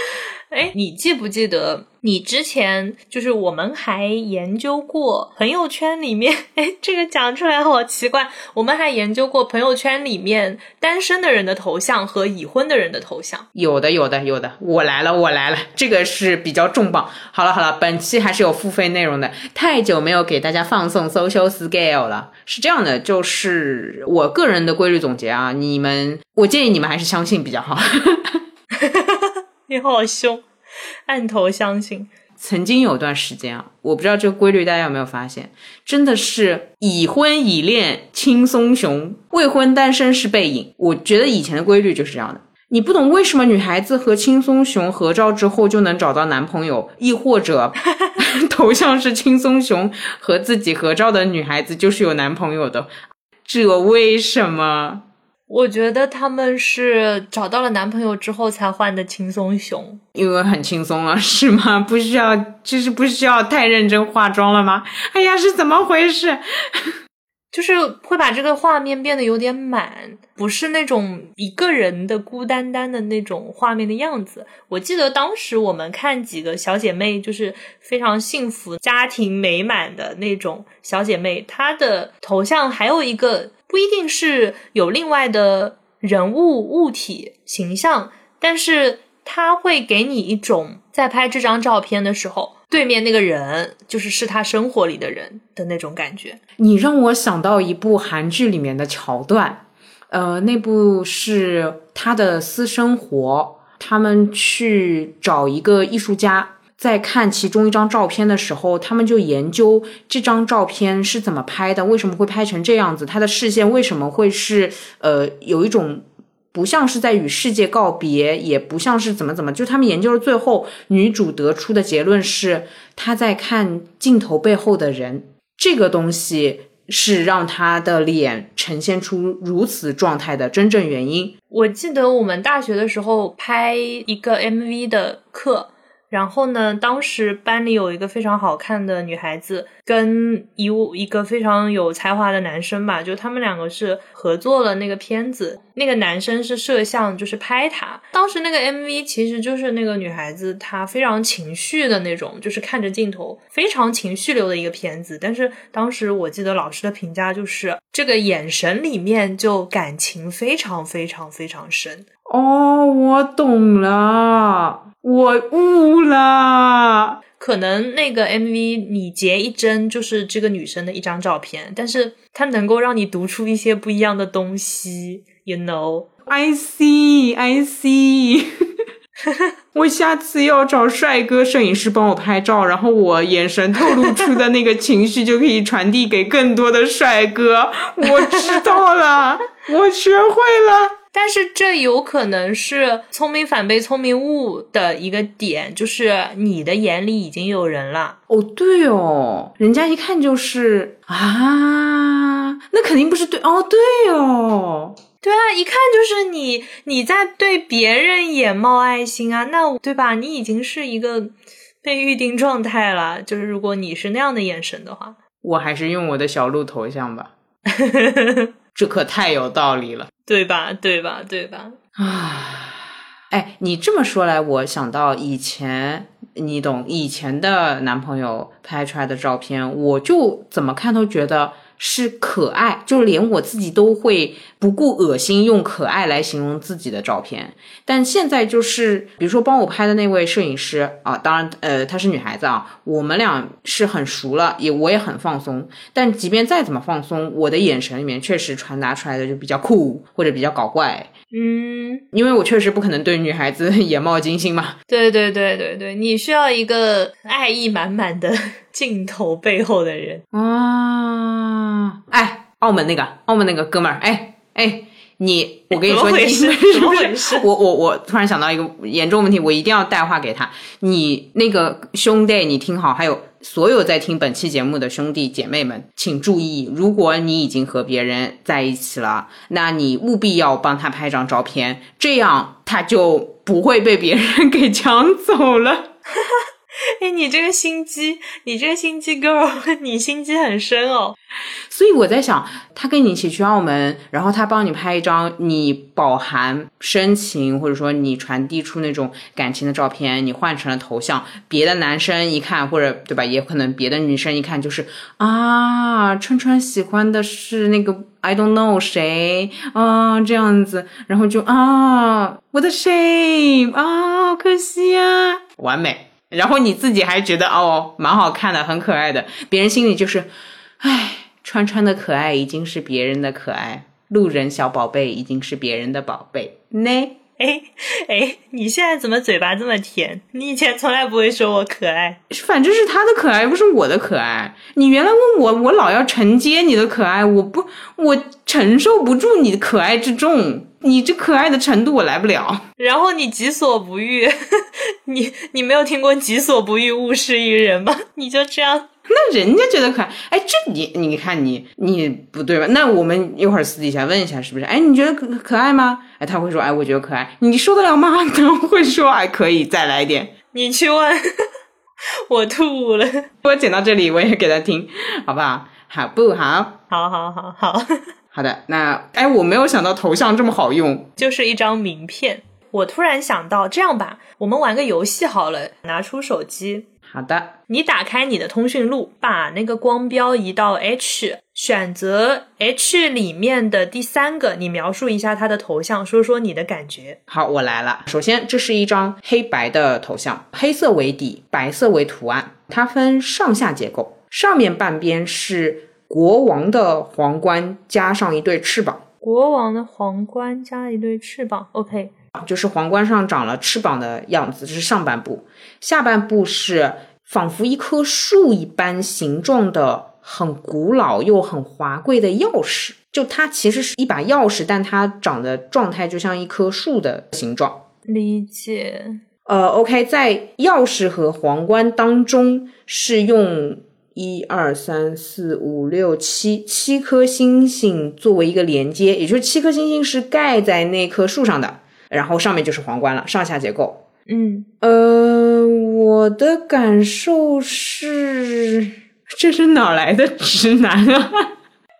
[0.54, 6.32] 哎，你记不记得你之前就是我们还研究过朋友圈里面？
[6.54, 8.28] 哎，这个讲出来好奇怪。
[8.54, 13.48] 我们还研究过朋友圈里面单身的人的头像和已婚的人的头像。
[13.54, 14.52] 有的，有的，有的。
[14.60, 15.58] 我来了，我来了。
[15.74, 17.08] 这个是比较重磅。
[17.32, 19.32] 好了，好了，本期还是有付费内容的。
[19.54, 22.30] 太久没有给大家放送 social scale 了。
[22.46, 25.52] 是这样的，就是我个人的规律总结啊。
[25.52, 27.76] 你们，我建议你们还是相信比较好。
[29.74, 30.40] 你好凶，
[31.06, 32.08] 按头相信。
[32.36, 35.50] 曾经有段时间啊，我不知道这个规律大家有没有发现，
[35.84, 40.72] 真的是已婚已恋轻松熊，未婚单身是背影。
[40.76, 42.40] 我觉得以前的规律就是这样的。
[42.68, 47.72] 你不懂为什么女孩子和轻松熊合照之后就能找到男朋友，亦或者
[48.48, 52.86] 头像是轻松熊和自己合照的女孩子就是有男朋友的，
[53.44, 55.02] 这为什么？
[55.54, 61.78] 我觉得他们是找到了男朋友之后才换的轻松熊，因为很轻松了， 是吗？
[61.78, 64.82] 不需要，就是不需要太认真化妆了吗？
[65.12, 66.36] 哎呀，是怎么回事？
[67.52, 74.44] 就是会把这个画面变得有点满，不是那种一个人的孤单单的那种画面的样子。
[74.68, 92.56] 我记得当时我们看几个小姐妹，就是非常幸福、家庭美满的那种小姐妹，她的头像还有一个不一定是有另外的人物物体形象，但是它会给你一种在拍这张照片的时候。
[92.70, 96.40] 对面那个人就是是他生活里的人的那种感觉。
[96.56, 99.66] 你让我想到一部韩剧里面的桥段，
[100.08, 103.60] 呃，那部是他的私生活。
[103.86, 116.02] 他们去找一个艺术家，在看其中一张照片的时候，他们就研究这张照片是怎么拍的，为什么会拍成这样子，他的视线为什么会是呃有一种。
[116.52, 125.24] 不像是在与世界告别，也不像是怎么怎么，就他们研究了最后，女主得出的结论是她在看镜头背后的人，
[125.56, 131.36] 这个东西是让她的脸呈现出如此状态的真正原因。
[131.48, 135.70] 我记得我们大学的时候拍一个 MV 的课。
[136.14, 136.72] 然后呢？
[136.72, 145.60] 当时班里有一个非常好看的女孩子，跟一一个非常有才华的男生吧，就他们两个是合作了那个片子。
[145.74, 148.00] 那个男生是摄像，就是拍她。
[148.12, 155.18] 当时那个 MV 其实就是那个女孩子她非常情绪的那种，就是看着镜头非常情绪流的一个片子。
[155.20, 162.06] 但是当时我记得老师的评价就是这个眼神里面就感情非常非常非常深。
[162.34, 164.80] 哦，我懂了。
[165.02, 175.22] 我悟了，可能那个 MV 你截一帧就是这个女生的一张照片，但是它能够让你读出一些不一样的东西。
[175.44, 178.46] You know, I see, I see。
[179.74, 187.70] 我下次要找帅哥摄影师帮我拍照，然后我眼神透露出的那个情绪就可以传递给更多的帅哥。
[187.96, 189.38] 我知道了，
[189.70, 191.03] 我学会了。
[191.16, 198.18] 但是这有可能是聪明反被聪明误的一个点，就是你的眼里已经有人了。
[198.26, 210.14] 哦，对哦，人家一看就是啊，那肯定不是对哦，对哦，对啊，一看就是你你在对别人眼冒爱心啊，那对吧？
[210.16, 211.28] 你已经是一个
[211.80, 213.22] 被预定状态了。
[213.22, 217.36] 就是如果你是那样的眼神的话，我还是用我的小鹿头像吧。
[218.74, 220.72] 这可太有道理了，对吧？
[220.72, 221.22] 对吧？
[221.28, 221.70] 对吧？
[221.92, 222.72] 啊，
[223.30, 231.52] 哎，你这么说来，我想到以前，你懂，以前的男朋友拍出来的照片，我就怎么看都觉得。
[231.78, 237.52] 是可爱，就是连我自己都会不顾恶心用可爱来形容自己的照片。
[237.84, 245.68] 但现在就是，比如说帮我拍的那位摄影师啊，当然，呃，她是女孩子啊，我们俩是很熟了，也我也很放松。
[245.92, 251.10] 但即便再怎么放松，我的眼神里面确实传达出来的就比较酷或者比较搞怪。
[251.36, 254.76] 嗯，因为我确实不可能对女孩子 眼冒金星嘛。
[254.86, 258.32] 对对对对对，你需要一个爱意满满的
[258.70, 261.98] 镜头背后的人啊！
[262.10, 264.82] 哎，澳门那个，澳门那个哥们儿，哎哎，
[265.16, 266.24] 你，我跟你说，你
[266.72, 267.36] 怎么回事？
[267.42, 270.48] 我我我突然想到一个严重问题，我一定要带话给他。
[270.80, 273.20] 你那个兄弟，你听好，还有。
[273.44, 285.90] 所有在听本期节目的兄弟姐妹们，请注意，如果你已经和别人在一起了，那你务必要帮他拍张照片，这样他就不会被别人给抢走了。
[287.00, 291.14] 哎，你这个心机，你这个心机 girl， 你心机很深哦。
[291.68, 316.10] 所以我在想，他跟你一起去澳门，然后他帮你拍一张你饱含深情，或者说你传递出那种感情的照片，你换成了头像，别的男生一看，或者对吧，也可能别的女生一看，就是啊，川川喜欢的是那个 I don't know 谁啊，这样子，然后就啊，我的 shame 啊，可惜啊，完美。
[316.34, 320.24] 然后你自己还觉得哦，蛮好看的，很可爱的，别人心里就是，
[320.78, 321.10] 唉，
[321.42, 326.90] 川川的可爱已经是别人的可爱，路人小宝贝已经是别人的宝贝 呢。
[327.36, 327.60] 哎
[328.06, 330.20] 哎，你现在怎么嘴巴这么甜？
[330.30, 334.54] 你以前从来不会说我可爱，反正是他的可爱，不是我的可爱。
[334.74, 337.66] 你原来问我，我老要承接你的可爱，我不，
[337.96, 338.16] 我
[338.46, 340.64] 承受不住你的可爱之重。
[340.84, 344.28] 你这可爱的程度我来不了，然后你己所不欲，
[345.06, 347.94] 你你没有听过己所不欲勿施于人吗？
[348.16, 352.66] 你就这样，那人家觉得可爱，哎，这你你看你你不对吧？
[352.68, 354.64] 那我们一会儿私底下问一下是不是？
[354.66, 356.00] 哎，你觉得可可爱吗？
[356.18, 358.24] 哎，他会说，哎，我觉得可爱，你受得了吗？
[358.34, 361.18] 他会说，哎，可以再来一点，你去问，
[362.28, 363.06] 我吐了。
[363.42, 364.86] 我剪到这里，我也给他听，
[365.26, 365.66] 好不好？
[365.88, 366.80] 好不好？
[366.90, 367.82] 好好好好，
[368.36, 372.42] 好的，那哎，我没有想到头像这么好用，就是一张名片。
[372.72, 387.20] 我突然想到，这样吧，我们玩个游戏好了，拿出手机，好的，你打开你的通讯录，把那个光标移到 H，选择 H 里面的第三个，你描述一下他的头像，说说你的感觉。
[387.26, 388.02] 好，我来了。
[388.06, 402.12] 首先，这是一张黑白的头像，黑色为底，白色为图案，它分上下结构，上面半边是国王的皇冠加上一对翅膀，国王的皇冠加一对翅膀，OK。
[402.46, 405.44] 就是皇冠上长了翅膀的样子，这是上半部。
[405.80, 406.92] 下半部是
[407.24, 412.92] 仿佛一棵树一般形状的，很古老又很华贵的钥匙。
[413.10, 417.86] 就它其实是一把钥匙，但它长的状态就像一棵树的形状。
[418.04, 419.18] 理解。
[419.46, 423.76] 呃，OK，在钥匙和皇冠当中是用
[424.14, 431.80] 一二三四五六七七颗星星作为一个连接，也就是七颗星星是盖在那棵树上的。
[432.08, 434.08] 然后上面就是皇冠了，上下结构。
[434.28, 438.88] 嗯，呃，我的感受是，
[439.36, 441.32] 这是哪来的直男啊？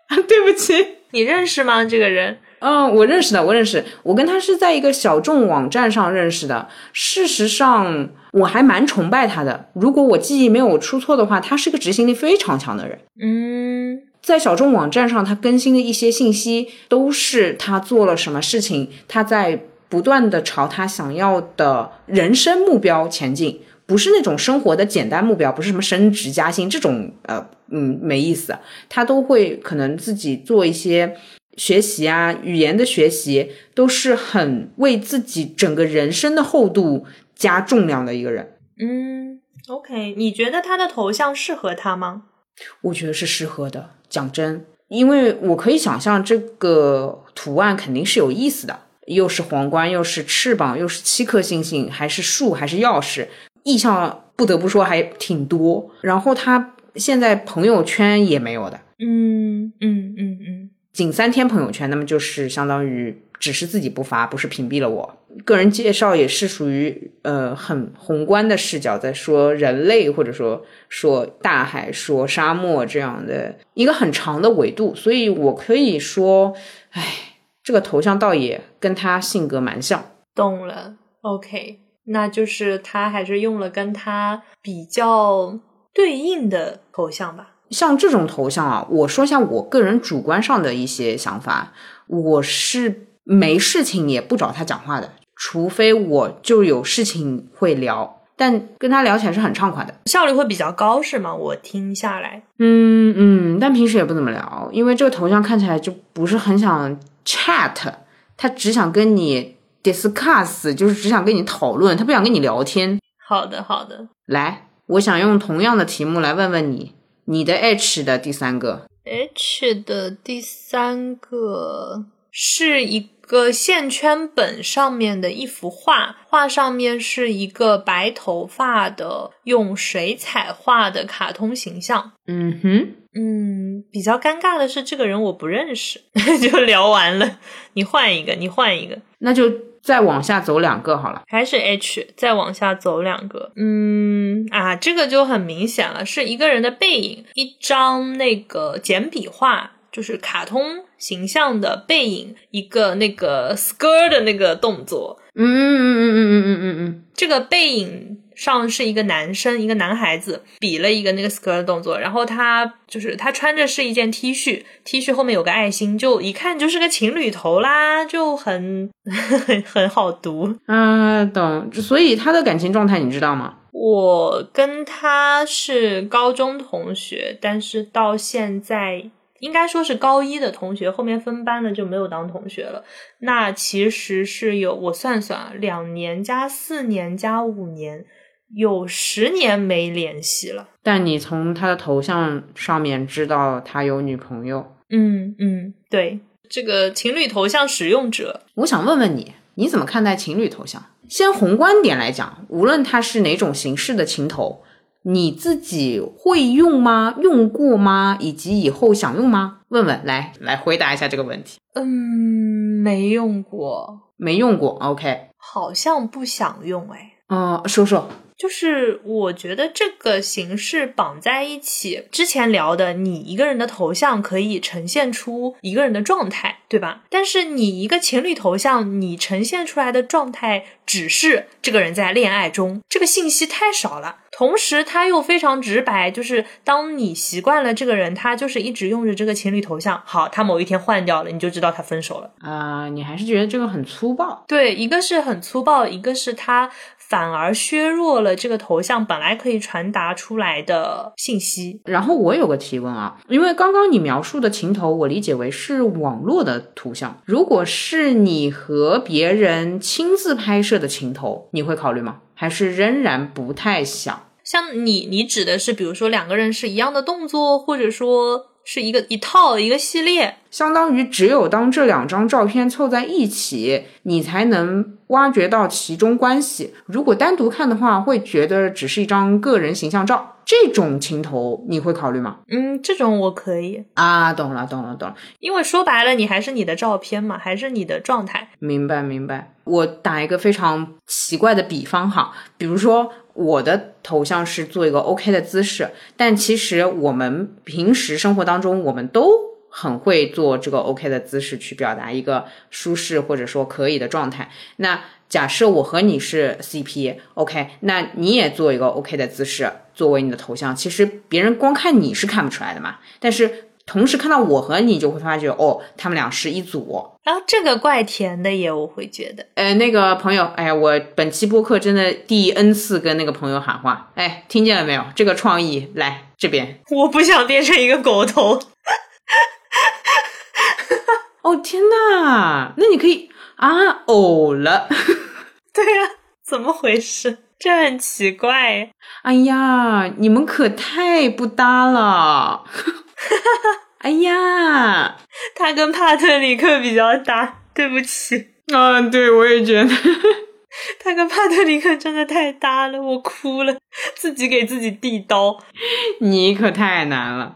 [0.27, 0.73] 对不起，
[1.11, 1.83] 你认识吗？
[1.83, 2.37] 这个人？
[2.59, 3.83] 嗯，我认识的，我认识。
[4.03, 6.67] 我跟他是在一个小众网站上认识的。
[6.93, 9.69] 事实上，我还蛮崇拜他的。
[9.73, 12.99] 如果我记忆没有出错的话，他是个执行力非常强的人。
[13.21, 19.61] 嗯，在小众网站上，他更新的一些信息都是他做了什么事情，他在。
[19.87, 28.57] 不断的朝他想要的人生目标前进，不是那种生活的简单目标，不是什么升职加薪这种，呃，嗯，没意思。
[28.89, 31.15] 他都会可能自己做一些
[31.57, 38.57] 学习啊，语言的学习，都是很为自己整个人生的厚度加重量的一个人。
[38.79, 42.23] 嗯，OK，你觉得他的头像适合他吗？
[42.81, 48.79] 我觉得是适合的，讲真，因为我可以想象这个图案肯定是有意思的。
[49.07, 53.27] 又是皇冠，又是翅膀，又是七颗星星，还是树，还是钥匙，
[53.61, 55.91] 意象不得不说还挺多。
[56.01, 60.64] 然后他现在朋友圈也没有的，嗯嗯嗯嗯，
[60.95, 65.17] 仅三天朋友圈，那么就是相当于只是自己不发，不是屏蔽了我。
[65.43, 76.55] 个人介绍也是属于呃很宏观的视角，在说人类或者说说大海、说沙漠这样的一个很长的维度，所以我可以说，
[76.91, 77.03] 唉。
[77.65, 80.97] 这个头像倒也跟他性格蛮像，懂了。
[81.21, 85.59] OK，那就是他还是用了跟他比较
[85.91, 87.54] 对应的头像吧。
[87.69, 91.73] 像这种头像啊，我说一下我个人主观上的一些想法，
[92.07, 101.33] 我是没事情也不找他讲话的，除非我就有事情会聊，但跟他聊起来是很畅快的，效率会比较高，是吗？
[101.33, 106.97] 我听下来，嗯嗯，但平时也不怎么聊，因为这个头像看起来就不是很想。
[107.27, 107.75] Chat，
[108.37, 112.99] 他只想跟你 discuss，就是只想跟你讨论，他不想跟你聊天。
[113.27, 114.07] 好的，好的。
[114.27, 116.93] 来，我想用同样的题目来问问你，
[117.25, 132.11] 你的 H 的第三个，H 的第三个是一个线圈本上面的一幅画，画上面是一个白头发的用水彩画的卡通形象。
[132.27, 132.87] 嗯哼。
[133.17, 136.01] 嗯，比较尴尬的是，这个人我不认识，
[136.41, 137.39] 就聊完了。
[137.71, 139.49] 你换一个，你换一个，那就
[139.81, 141.23] 再往下走两个好了。
[141.27, 143.53] 还是 H，再往下走两个。
[143.55, 155.19] 嗯啊，这个就很明显了，是一个人的背影，一张那个简笔画，就是卡通形象的背影，一个那个 skirt 的那个动作。
[155.35, 158.19] 嗯嗯嗯嗯嗯嗯嗯嗯，这个背影。
[158.35, 168.91] 上是一个男生，一个男孩子比了一个那个 skirt 的动作，然后他就是他穿着是一件 T 恤，T 恤后面有个爱心，就一看就是个情侣头啦，就很
[169.47, 171.71] 很 很好读啊，懂。
[171.71, 173.53] 所以他的感情状态你知道吗？
[173.77, 179.11] 我跟他是高中同学，但是到现在。
[179.39, 182.83] 应该说是高一的同学，后面分班了就没有当同学了。
[183.19, 188.05] 那其实是有我算算，两年加四年加五年，
[188.55, 190.69] 有十年没联系了。
[190.81, 194.73] 但你从他的头像上面知道他有女朋友。
[194.89, 200.81] 嗯嗯，对，这个情侣头像使用者，我想问问你，你怎么看待情侣头像？
[201.07, 204.61] 先宏观点来讲，无论它是哪种形式的情头。
[205.07, 207.13] 你自己会用吗？
[207.21, 208.17] 用过吗？
[208.19, 209.59] 以及以后想用吗？
[209.67, 211.59] 问问，来来回答一下这个问题。
[211.75, 214.71] 嗯，没用过，没用过。
[214.81, 217.13] OK，好像不想用哎。
[217.27, 218.09] 哦，说说，
[218.45, 227.01] 就就是我觉得这个形式绑在一起，之前聊的，你一个人的头像可以呈现出一个人的状态，对吧？
[227.09, 234.17] 但是你一个情侣头像，你呈现出来的状态只是这个人在恋爱中，这个信息太少了。
[234.31, 242.89] 同时，他又非常直白，就是当你习惯了这个人，他就是一直用着这个情侣头像，好，他某一天换掉了，你就知道他分手了啊。
[242.89, 244.43] 你还是觉得这个很粗暴？
[244.45, 246.69] 对，一个是很粗暴，一个是他。
[247.07, 251.81] 反而削弱了这个头像本来可以传达出来的信息。
[251.85, 257.21] 然后我有个提问啊，因为刚刚你描述的情头，我理解为是网络的图像。
[257.25, 262.21] 如果是你和别人亲自拍摄的情头，你会考虑吗？
[262.33, 264.27] 还是仍然不太想？
[264.43, 268.47] 像你，你指的是比如说两个人是一样的动作，或者说？
[268.67, 276.73] 是一个一套一个系列，相当于只有当这两张照片凑在一起，你才能挖掘到其中关系。
[276.85, 280.37] 如果单独看的话，会觉得只是一张个人形象照。
[280.45, 282.37] 这种情头你会考虑吗？
[282.47, 285.15] 嗯，这种我可以啊，懂了，懂了，懂了。
[285.41, 288.47] 因为说白了，你还是你的照片嘛，还是你的状态。
[288.59, 289.51] 明白，明白。
[289.65, 293.11] 我打一个非常奇怪的比方哈，比如说。
[293.35, 299.29] 我的头像是做一个 OK 的姿势，但其实我们平时生活当中，我们都
[299.77, 304.49] 很会做这个 OK 的姿势去表达一个舒适或者说可以的状态。
[304.77, 313.65] 那假设我和你是 CP，OK，那你也做一个 OK 的姿势作为你的头像，其实别人光看你是看不出来的嘛，但是。
[313.87, 317.07] 同时看到我和你，就会发觉哦，他们俩是一组。
[317.23, 319.45] 然后这个怪甜的耶，我会觉得。
[319.53, 325.03] 呃，那个朋友，哎呀，我本期播客真的第 N 次跟那个朋友喊话，哎，听见了没有？
[325.13, 326.79] 这个创意来这边。
[326.89, 328.59] 我不想变成一个狗头。
[331.45, 333.69] 哦天呐，那你可以啊
[334.07, 334.87] 呕了。
[335.71, 336.09] 对呀，
[336.43, 337.37] 怎么回事？
[337.59, 338.89] 这很奇怪。
[339.21, 342.63] 哎呀，你们可太不搭了。
[342.65, 343.79] 哈哈哈！
[343.99, 345.17] 哎呀，
[345.55, 348.47] 他跟帕特里克比较搭，对不起。
[348.73, 349.89] 啊，对，我也觉得，
[350.99, 353.75] 他跟帕特里克真的太搭了，我哭了，
[354.15, 355.57] 自己给自己递刀。
[356.19, 357.55] 你可太难了。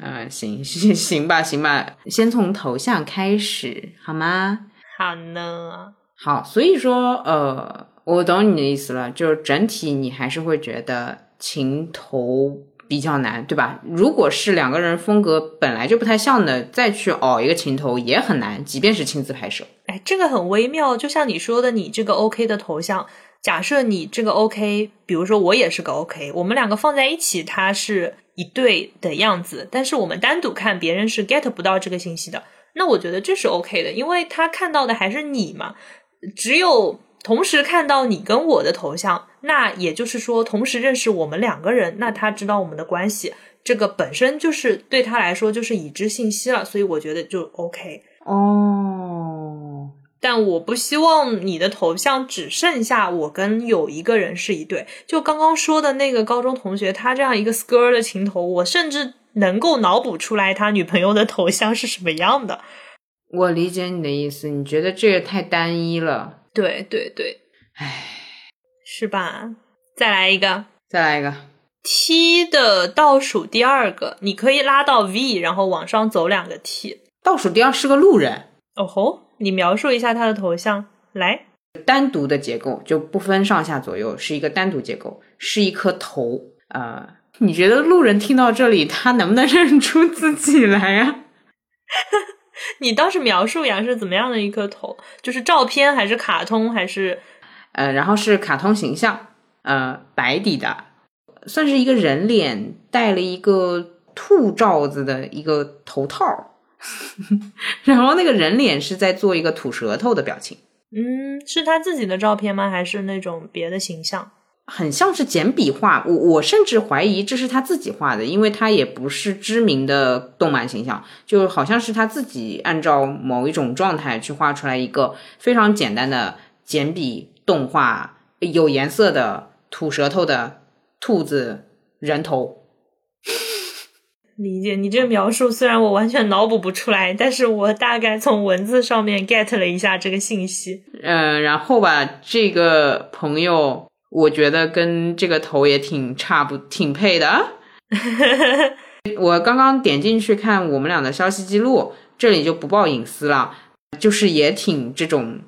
[0.00, 4.60] 啊，行行行吧，行吧，先从头像开始好吗？
[4.98, 5.94] 好呢。
[6.16, 12.58] 好，所以说，呃，我懂你的意思了，就是整体你还是会觉得情头。
[12.90, 13.80] 比较难，对吧？
[13.88, 19.64] 如果是两个人风格本来就不太像的，再去熬一个情头也很难，即便是亲自拍摄。
[19.86, 23.06] 哎，这个很微妙，就像你说的，你这个 OK 的头像，
[23.40, 32.42] 假设你这个 OK，比如说我也是个 OK，我们两个放在一起，它是一对的样子，但是我们单独看，别人是 get 不到这个信息的。
[32.74, 35.76] 那我觉得这是 OK 的，因为他看到的还是你嘛，
[36.34, 36.98] 只有。
[37.22, 43.32] 同时看到你跟我的头像，那也就是说，同时认识我们两个人，那他知道我们的关系，
[43.64, 49.90] 这个本身就是对他来说就是已知信息了，所以我觉得就 OK 哦。
[50.22, 62.60] 但我不希望你的头像只剩下我跟有一个人是一对，就刚刚说的那个高中同学，他这样一个 skr 的情头，我甚至能够脑补出来他女朋友的头像是什么样的。
[63.32, 66.40] 我理解你的意思，你觉得这个太单一了。
[66.52, 67.38] 对对对，
[67.76, 68.04] 唉，
[69.00, 69.48] 是吧？
[69.96, 71.34] 再来一个，再来一个。
[71.82, 77.00] T 的倒数第二个，你可以拉到 V，然后往上走两个 T。
[77.22, 78.48] 倒数第二是个路人。
[78.76, 80.84] 哦吼，你描述一下他的头像。
[81.14, 81.46] 来，
[81.86, 86.38] 单独的结构就不分上下左右，是一个单独结构，是一颗头。
[86.68, 91.20] 呃，你觉得路人听到这里，他能不能认出自己来呀？
[92.80, 94.98] 你倒是描述呀，是怎么样的一颗头？
[95.22, 97.18] 就是照片还是卡通还是？
[97.72, 99.28] 呃，然后是卡通形象，
[99.62, 100.84] 呃，白底的，
[101.46, 106.24] 算是一个人脸，戴了一个兔罩子的一个头套，
[107.84, 110.58] 然后那个人脸是在做一个吐舌头的表情。
[110.92, 112.68] 嗯，是他自己的照片吗？
[112.68, 114.32] 还是那种别的形象？
[114.66, 130.62] 很像是简笔画，我我甚至怀疑这是他自己画的，因为他也不是知名的动漫形象，就好像是他自己按照某一种状态去画出来一个非常简单的简笔动画，有颜色的吐舌头的
[131.00, 131.66] 兔子
[131.98, 132.64] 人头。
[134.36, 140.82] 理解你这个描述，虽然我完全脑补不出来，但是我大概从文字上面 get 了一下这个信息。
[141.02, 143.86] 嗯，然后吧，这个朋友。
[144.12, 147.46] 我觉得跟这个头也挺差不挺配的。
[149.16, 153.56] 我刚刚点进去看我们俩的消息记录，这里就不报隐私了，
[154.00, 155.42] 就是也挺这种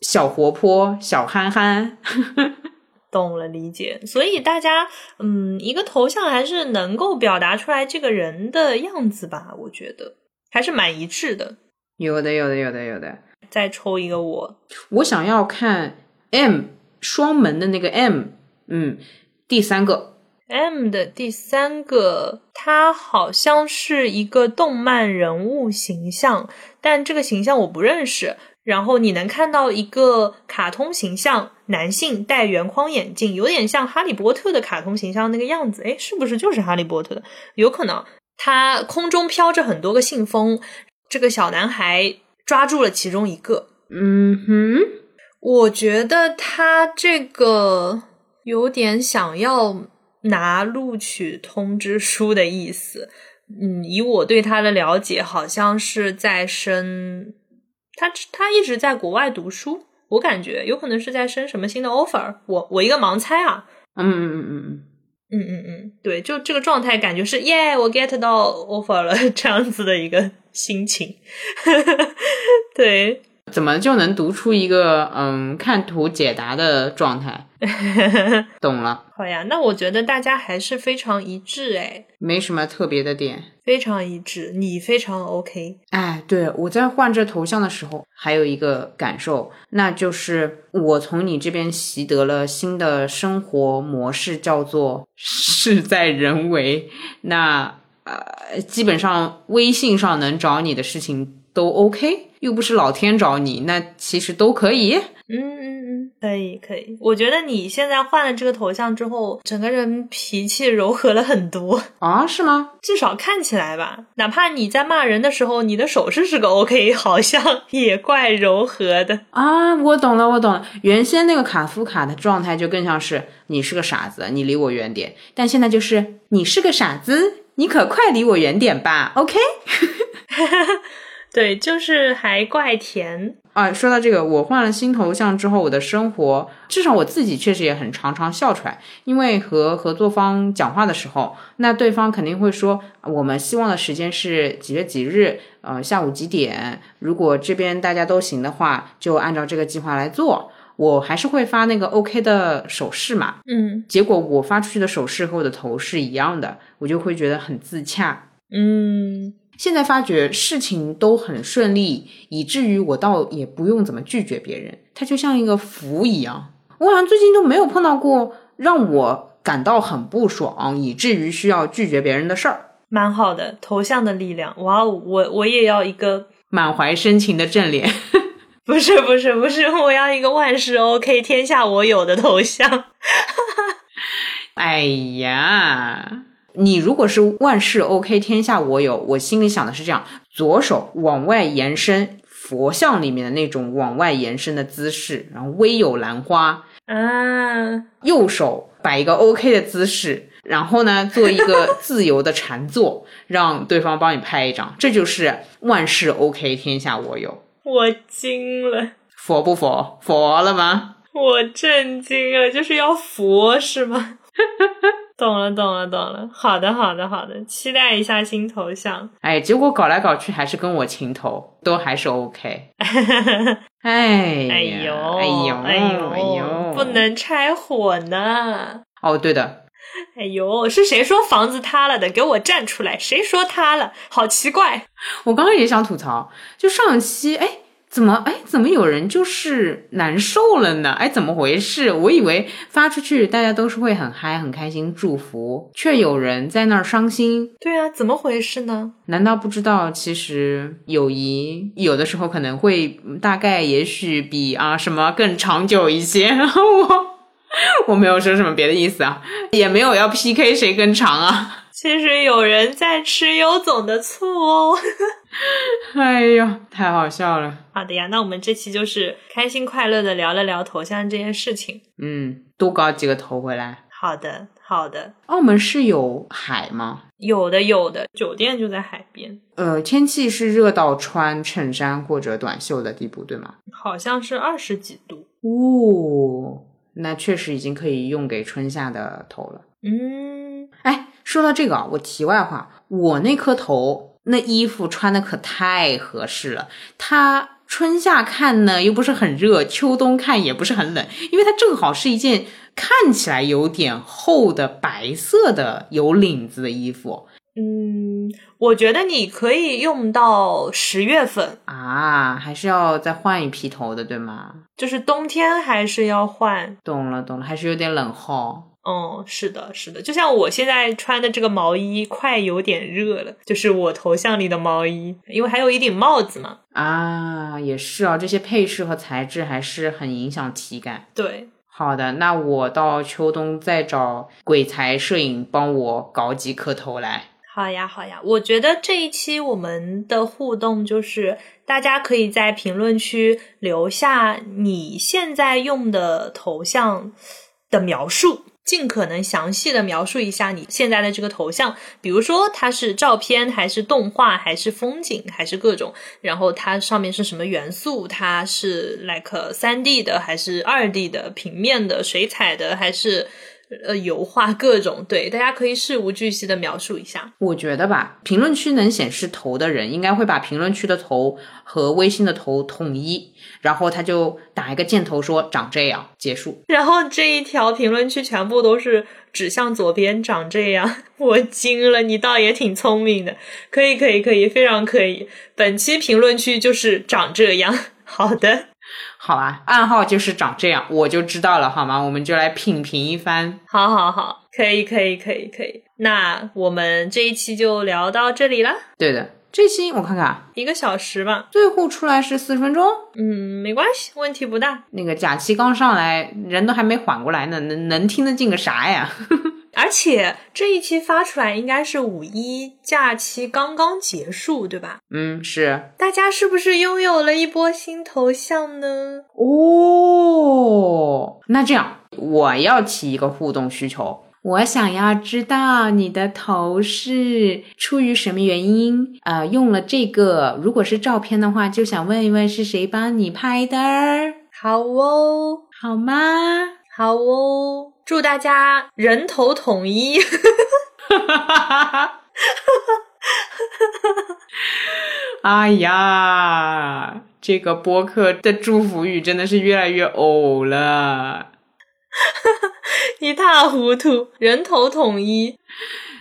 [0.00, 1.98] 小小活泼、小憨憨。
[3.10, 4.00] 懂了，理解。
[4.06, 4.88] 所以大家，
[5.18, 9.52] 嗯，一个头像还是能够表达出来这个人的样子吧？
[9.58, 10.14] 我觉得
[10.50, 11.56] 还是蛮一致的。
[11.96, 13.18] 有的，有的，有的，有的。
[13.50, 15.96] 再抽一个我，我想要看
[16.30, 16.66] M
[17.00, 18.26] 双门的那个 M，
[18.68, 18.98] 嗯，
[19.48, 26.48] 第三个 M 的第三个，他好像是一个动漫人物形象，
[26.80, 28.36] 但这个形象我不认识。
[28.62, 35.82] 然后你能看到一个卡通形象，男性戴圆框眼镜，有点像哈利波特的卡通形象那个样子。
[35.82, 37.22] 诶，是不是就是哈利波特的？
[37.54, 38.04] 有可能。
[38.36, 40.60] 他空中飘着很多个信封，
[41.08, 43.68] 这个小男孩抓住了其中一个。
[43.90, 44.78] 嗯哼，
[45.40, 48.02] 我觉得他这个
[48.44, 49.84] 有点想要
[50.22, 53.10] 拿录取通知书的意思。
[53.60, 57.34] 嗯，以我对他的了解，好像是在升。
[58.00, 64.86] 他他一直在国外读书，我感觉有可能是在申什么新的 offer，我我一个盲猜啊，嗯嗯嗯嗯。
[65.32, 71.18] 嗯嗯嗯，对，就这个状态，感觉是耶，我 get 到 offer 了 这样子的一个心情。
[72.74, 77.46] 对，怎么就能读出一个嗯看图解答的状态？
[78.60, 79.04] 懂了。
[79.16, 85.78] 好呀，那我觉得大家还是非常一致哎，没什么特别的点，非常一致，你非常 OK。
[85.90, 96.88] 哎，对我在换这头像的时候，还有一个感受，那就是我从你这边习得了新的生活模式，叫做事在人为。
[97.22, 97.74] 那
[98.04, 102.28] 呃，基本上微信上能找你的事情都 OK。
[102.40, 104.94] 又不是老天找你，那其实都可以。
[105.28, 106.96] 嗯嗯嗯，可以可以。
[106.98, 112.24] 我觉得你现在换了这个头像之后，整个人脾气柔和了很多啊？
[112.26, 112.70] 是吗？
[112.80, 113.98] 至少看起来吧。
[114.14, 119.74] 哪怕你在骂人的时候，你的手势是个 OK， 好像也怪柔和的啊。
[119.74, 120.66] 我懂了，我懂了。
[120.80, 125.14] 原先那个卡夫卡的状态就更像是你是个傻子，你离我远点。
[125.34, 129.12] 但现在就是你是个傻子，你可快离我远点吧。
[129.16, 129.34] OK。
[131.32, 133.72] 对，就是还怪甜啊！
[133.72, 138.80] 说到这个，我换了新头像之后，我的生活至少我自己确实也很常常笑出来。
[139.04, 146.80] 因为和合作方讲话的时候，那对方肯定会说，我们希望的时间是几月几日，呃，下午几点。
[146.98, 150.50] 如果这边大家都行的话，就按照这个计划来做。
[150.76, 159.34] 我还是会发那个 OK 的手势嘛，嗯，结果我发出去的手势和我的头是一样的，我就会觉得很自洽，嗯。
[159.60, 166.54] 现在发觉事情都很顺利，以至于我倒也不用怎么拒绝别人，它就像一个符一样。
[166.78, 172.70] 我好像最近都没有碰到过让我感到很不爽，以至于需要拒绝别人的事儿。
[172.88, 177.92] 蛮好的，头像的力量，哇，我我也要一个满怀深情的正脸。
[178.64, 182.84] 不是不是不是，我要一个万事 OK，天下我有的头像。
[184.56, 184.80] 哎
[185.18, 186.22] 呀。
[186.54, 207.42] 你如果是万事 OK，天下我有，我心里想的是这样：左手往外延伸，佛像里面的那种往外延伸的姿势，然后微有兰花啊；右手摆一个 OK 的姿势，然后呢做一个 自由的禅坐，让对方帮你拍一张，这就是万事 OK，天下我有。
[207.62, 209.98] 我惊了，佛不佛？
[210.02, 210.96] 佛了吗？
[211.12, 214.18] 我震惊了，就是要佛是吗？
[215.20, 216.28] 懂了，懂了，懂了。
[216.32, 217.44] 好的，好的，好的。
[217.44, 219.10] 期待一下新头像。
[219.20, 222.70] 哎，结果搞来搞去还是跟我情头，都还是 OK。
[223.84, 228.80] 哎，哎呦，哎呦，哎呦，不能拆伙呢。
[229.02, 229.66] 哦，对的。
[230.16, 232.08] 哎呦，是谁说房子塌了的？
[232.08, 232.98] 给我站出来！
[232.98, 233.92] 谁说塌了？
[234.08, 234.86] 好奇怪。
[235.24, 237.48] 我刚刚也想吐槽，就上期，哎。
[237.90, 238.34] 怎么哎？
[238.46, 240.92] 怎么有人就是难受了呢？
[240.92, 241.92] 哎，怎么回事？
[241.92, 247.50] 我以为发出去大家都是会很嗨、很开心、祝福，却有人在那儿伤心。
[247.60, 248.92] 对啊，怎么回事呢？
[249.06, 249.90] 难道不知道？
[249.90, 256.28] 其实友谊有的时候可能会大概、也许比啊什么更长久一些。
[256.30, 257.06] 我
[257.88, 259.20] 我没有说什么别的意思啊，
[259.50, 261.56] 也没有要 PK 谁更长啊。
[261.72, 264.78] 其实有人在吃优总的醋哦，
[265.94, 267.66] 哎呀，太好笑了。
[267.72, 271.80] 好的呀，那我们这期就是开心快乐的聊了聊头像这件事情。
[271.98, 273.84] 嗯，多搞几个头回来。
[273.88, 275.12] 好的，好的。
[275.26, 277.02] 澳门是有海吗？
[277.18, 279.40] 有的，有的，酒店就在海边。
[279.56, 283.56] 呃，天气是热到穿衬衫或者短袖的地步，对吗？
[283.72, 285.26] 好像是二十几度。
[285.42, 286.64] 哦，
[286.94, 289.60] 那确实已经可以用给春夏的头了。
[289.82, 291.06] 嗯，哎。
[291.22, 296.68] 说到这个啊，我题外话，我那颗头那衣服穿的可太合适了。
[296.98, 302.44] 它春夏看呢又不是很热，秋冬看也不是很冷，因为它正好是一件
[302.74, 307.26] 看起来有点厚的白色的有领子的衣服。
[307.56, 314.54] 嗯，我觉得你可以用到十月份啊，还是要再换一批头的，对吗？
[314.76, 316.76] 就是冬天还是要换。
[316.84, 318.62] 懂了，懂了，还是有点冷哈。
[318.82, 326.60] 嗯，是的，是的，就像我现在穿的这个毛衣，快有点热了，就是我头像里的毛衣，因为还有一顶帽子嘛。
[326.72, 331.08] 啊，也是啊，这些配饰和材质还是很影响体感。
[331.14, 337.24] 对，好的，那我到秋冬再找鬼才摄影帮我搞几颗头来。
[337.52, 347.12] 好呀，好呀，我觉得这一期我们的互动就是大家可以在评论区留下你现在用的头像
[347.68, 348.44] 的描述。
[348.70, 363.26] 尽可能详细的描述一下你现在的这个头像，比如说它是照片还是动画还是风景还是各种，然后它上面是什么元素，它是 like 三 D 的还是二 D 的平面的水彩的还是。
[363.86, 367.32] 呃，油画各种对，大家可以事无巨细的描述一下。
[367.38, 376.64] 我觉得吧，评论区能显示头的人，应该会把评论区的头和微信的头统一，然后他就打一个箭头说长这样结束。
[376.66, 383.36] 然后这一条评论区全部都是指向左边长这样， 我惊了，你倒也挺聪明的，
[383.70, 385.28] 可以可以可以，非常可以。
[385.54, 388.64] 本期评论区就是长这样，好的。
[389.22, 391.98] 好啊，暗号就是长这样，我就知道了，好吗？
[391.98, 393.60] 我们就来品评一番。
[393.66, 395.84] 好，好，好，可以，可以，可以，可以。
[395.96, 398.70] 那我们这一期就聊到这里了。
[398.96, 401.48] 对的，这期我看看，一个小时吧。
[401.50, 402.82] 最后出来是四十分钟。
[403.14, 404.84] 嗯，没关系，问题不大。
[404.92, 409.10] 那个假期刚上来，人都还没缓过来呢，能能听得进个啥呀？
[409.80, 414.98] 而且这一期发出来应该是五一假期刚刚结束，对吧？
[415.10, 415.92] 嗯，是。
[415.96, 419.22] 大家是不是拥有了一波新头像呢？
[419.34, 430.60] 哦，那这样我要提一个互动需求，我想要知道你的头是出于什么原因呃用了这个。
[430.62, 433.78] 如果是照片的话，就想问一问是谁帮你拍的？
[434.52, 436.12] 好哦，好吗？
[436.94, 437.89] 好哦。
[438.10, 440.18] 祝大家人头统一！
[445.44, 451.52] 哎呀，这个播客的祝福语真的是越来越呕了，
[453.20, 454.26] 一塌糊涂。
[454.40, 455.56] 人头统一，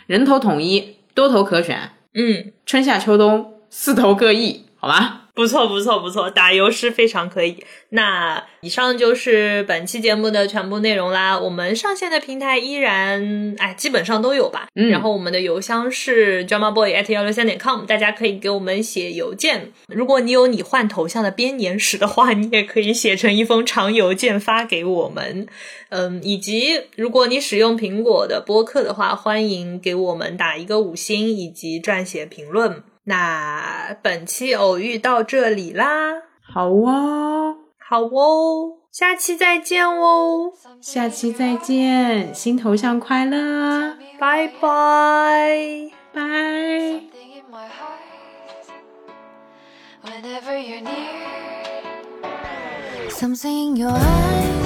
[0.06, 1.94] 人头统一，多头可选。
[2.14, 5.29] 嗯，春夏秋冬四头各异，好吧？
[5.40, 7.64] 不错，不错，不错，打油诗非常可以。
[7.92, 11.40] 那以上就是本期节目的全部内容啦。
[11.40, 14.68] 我们上线的平台依然，哎，基本上都有吧。
[14.76, 14.90] 嗯。
[14.90, 19.72] 然后我们的邮箱是 drama boy at 幺六三点 com，大家可以给我们写邮件。
[19.88, 25.48] 如果你有你换头像的编年史的话，你也可以写成一封长邮件发给我们。
[25.88, 32.84] 嗯，以及如果你使用苹果的播客的话，欢迎给我们打一个五星以及撰写评论。
[33.10, 46.22] 那本期偶遇到这里啦，好哦，好哦，下期再见哦，下期再见，新头像快乐，拜拜，拜。
[50.04, 52.20] Whenever you're near,
[53.10, 54.59] something in your eyes.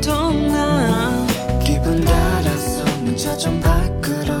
[0.00, 1.26] 동안
[1.64, 4.35] 기분 달아서 문자 좀 바꾸러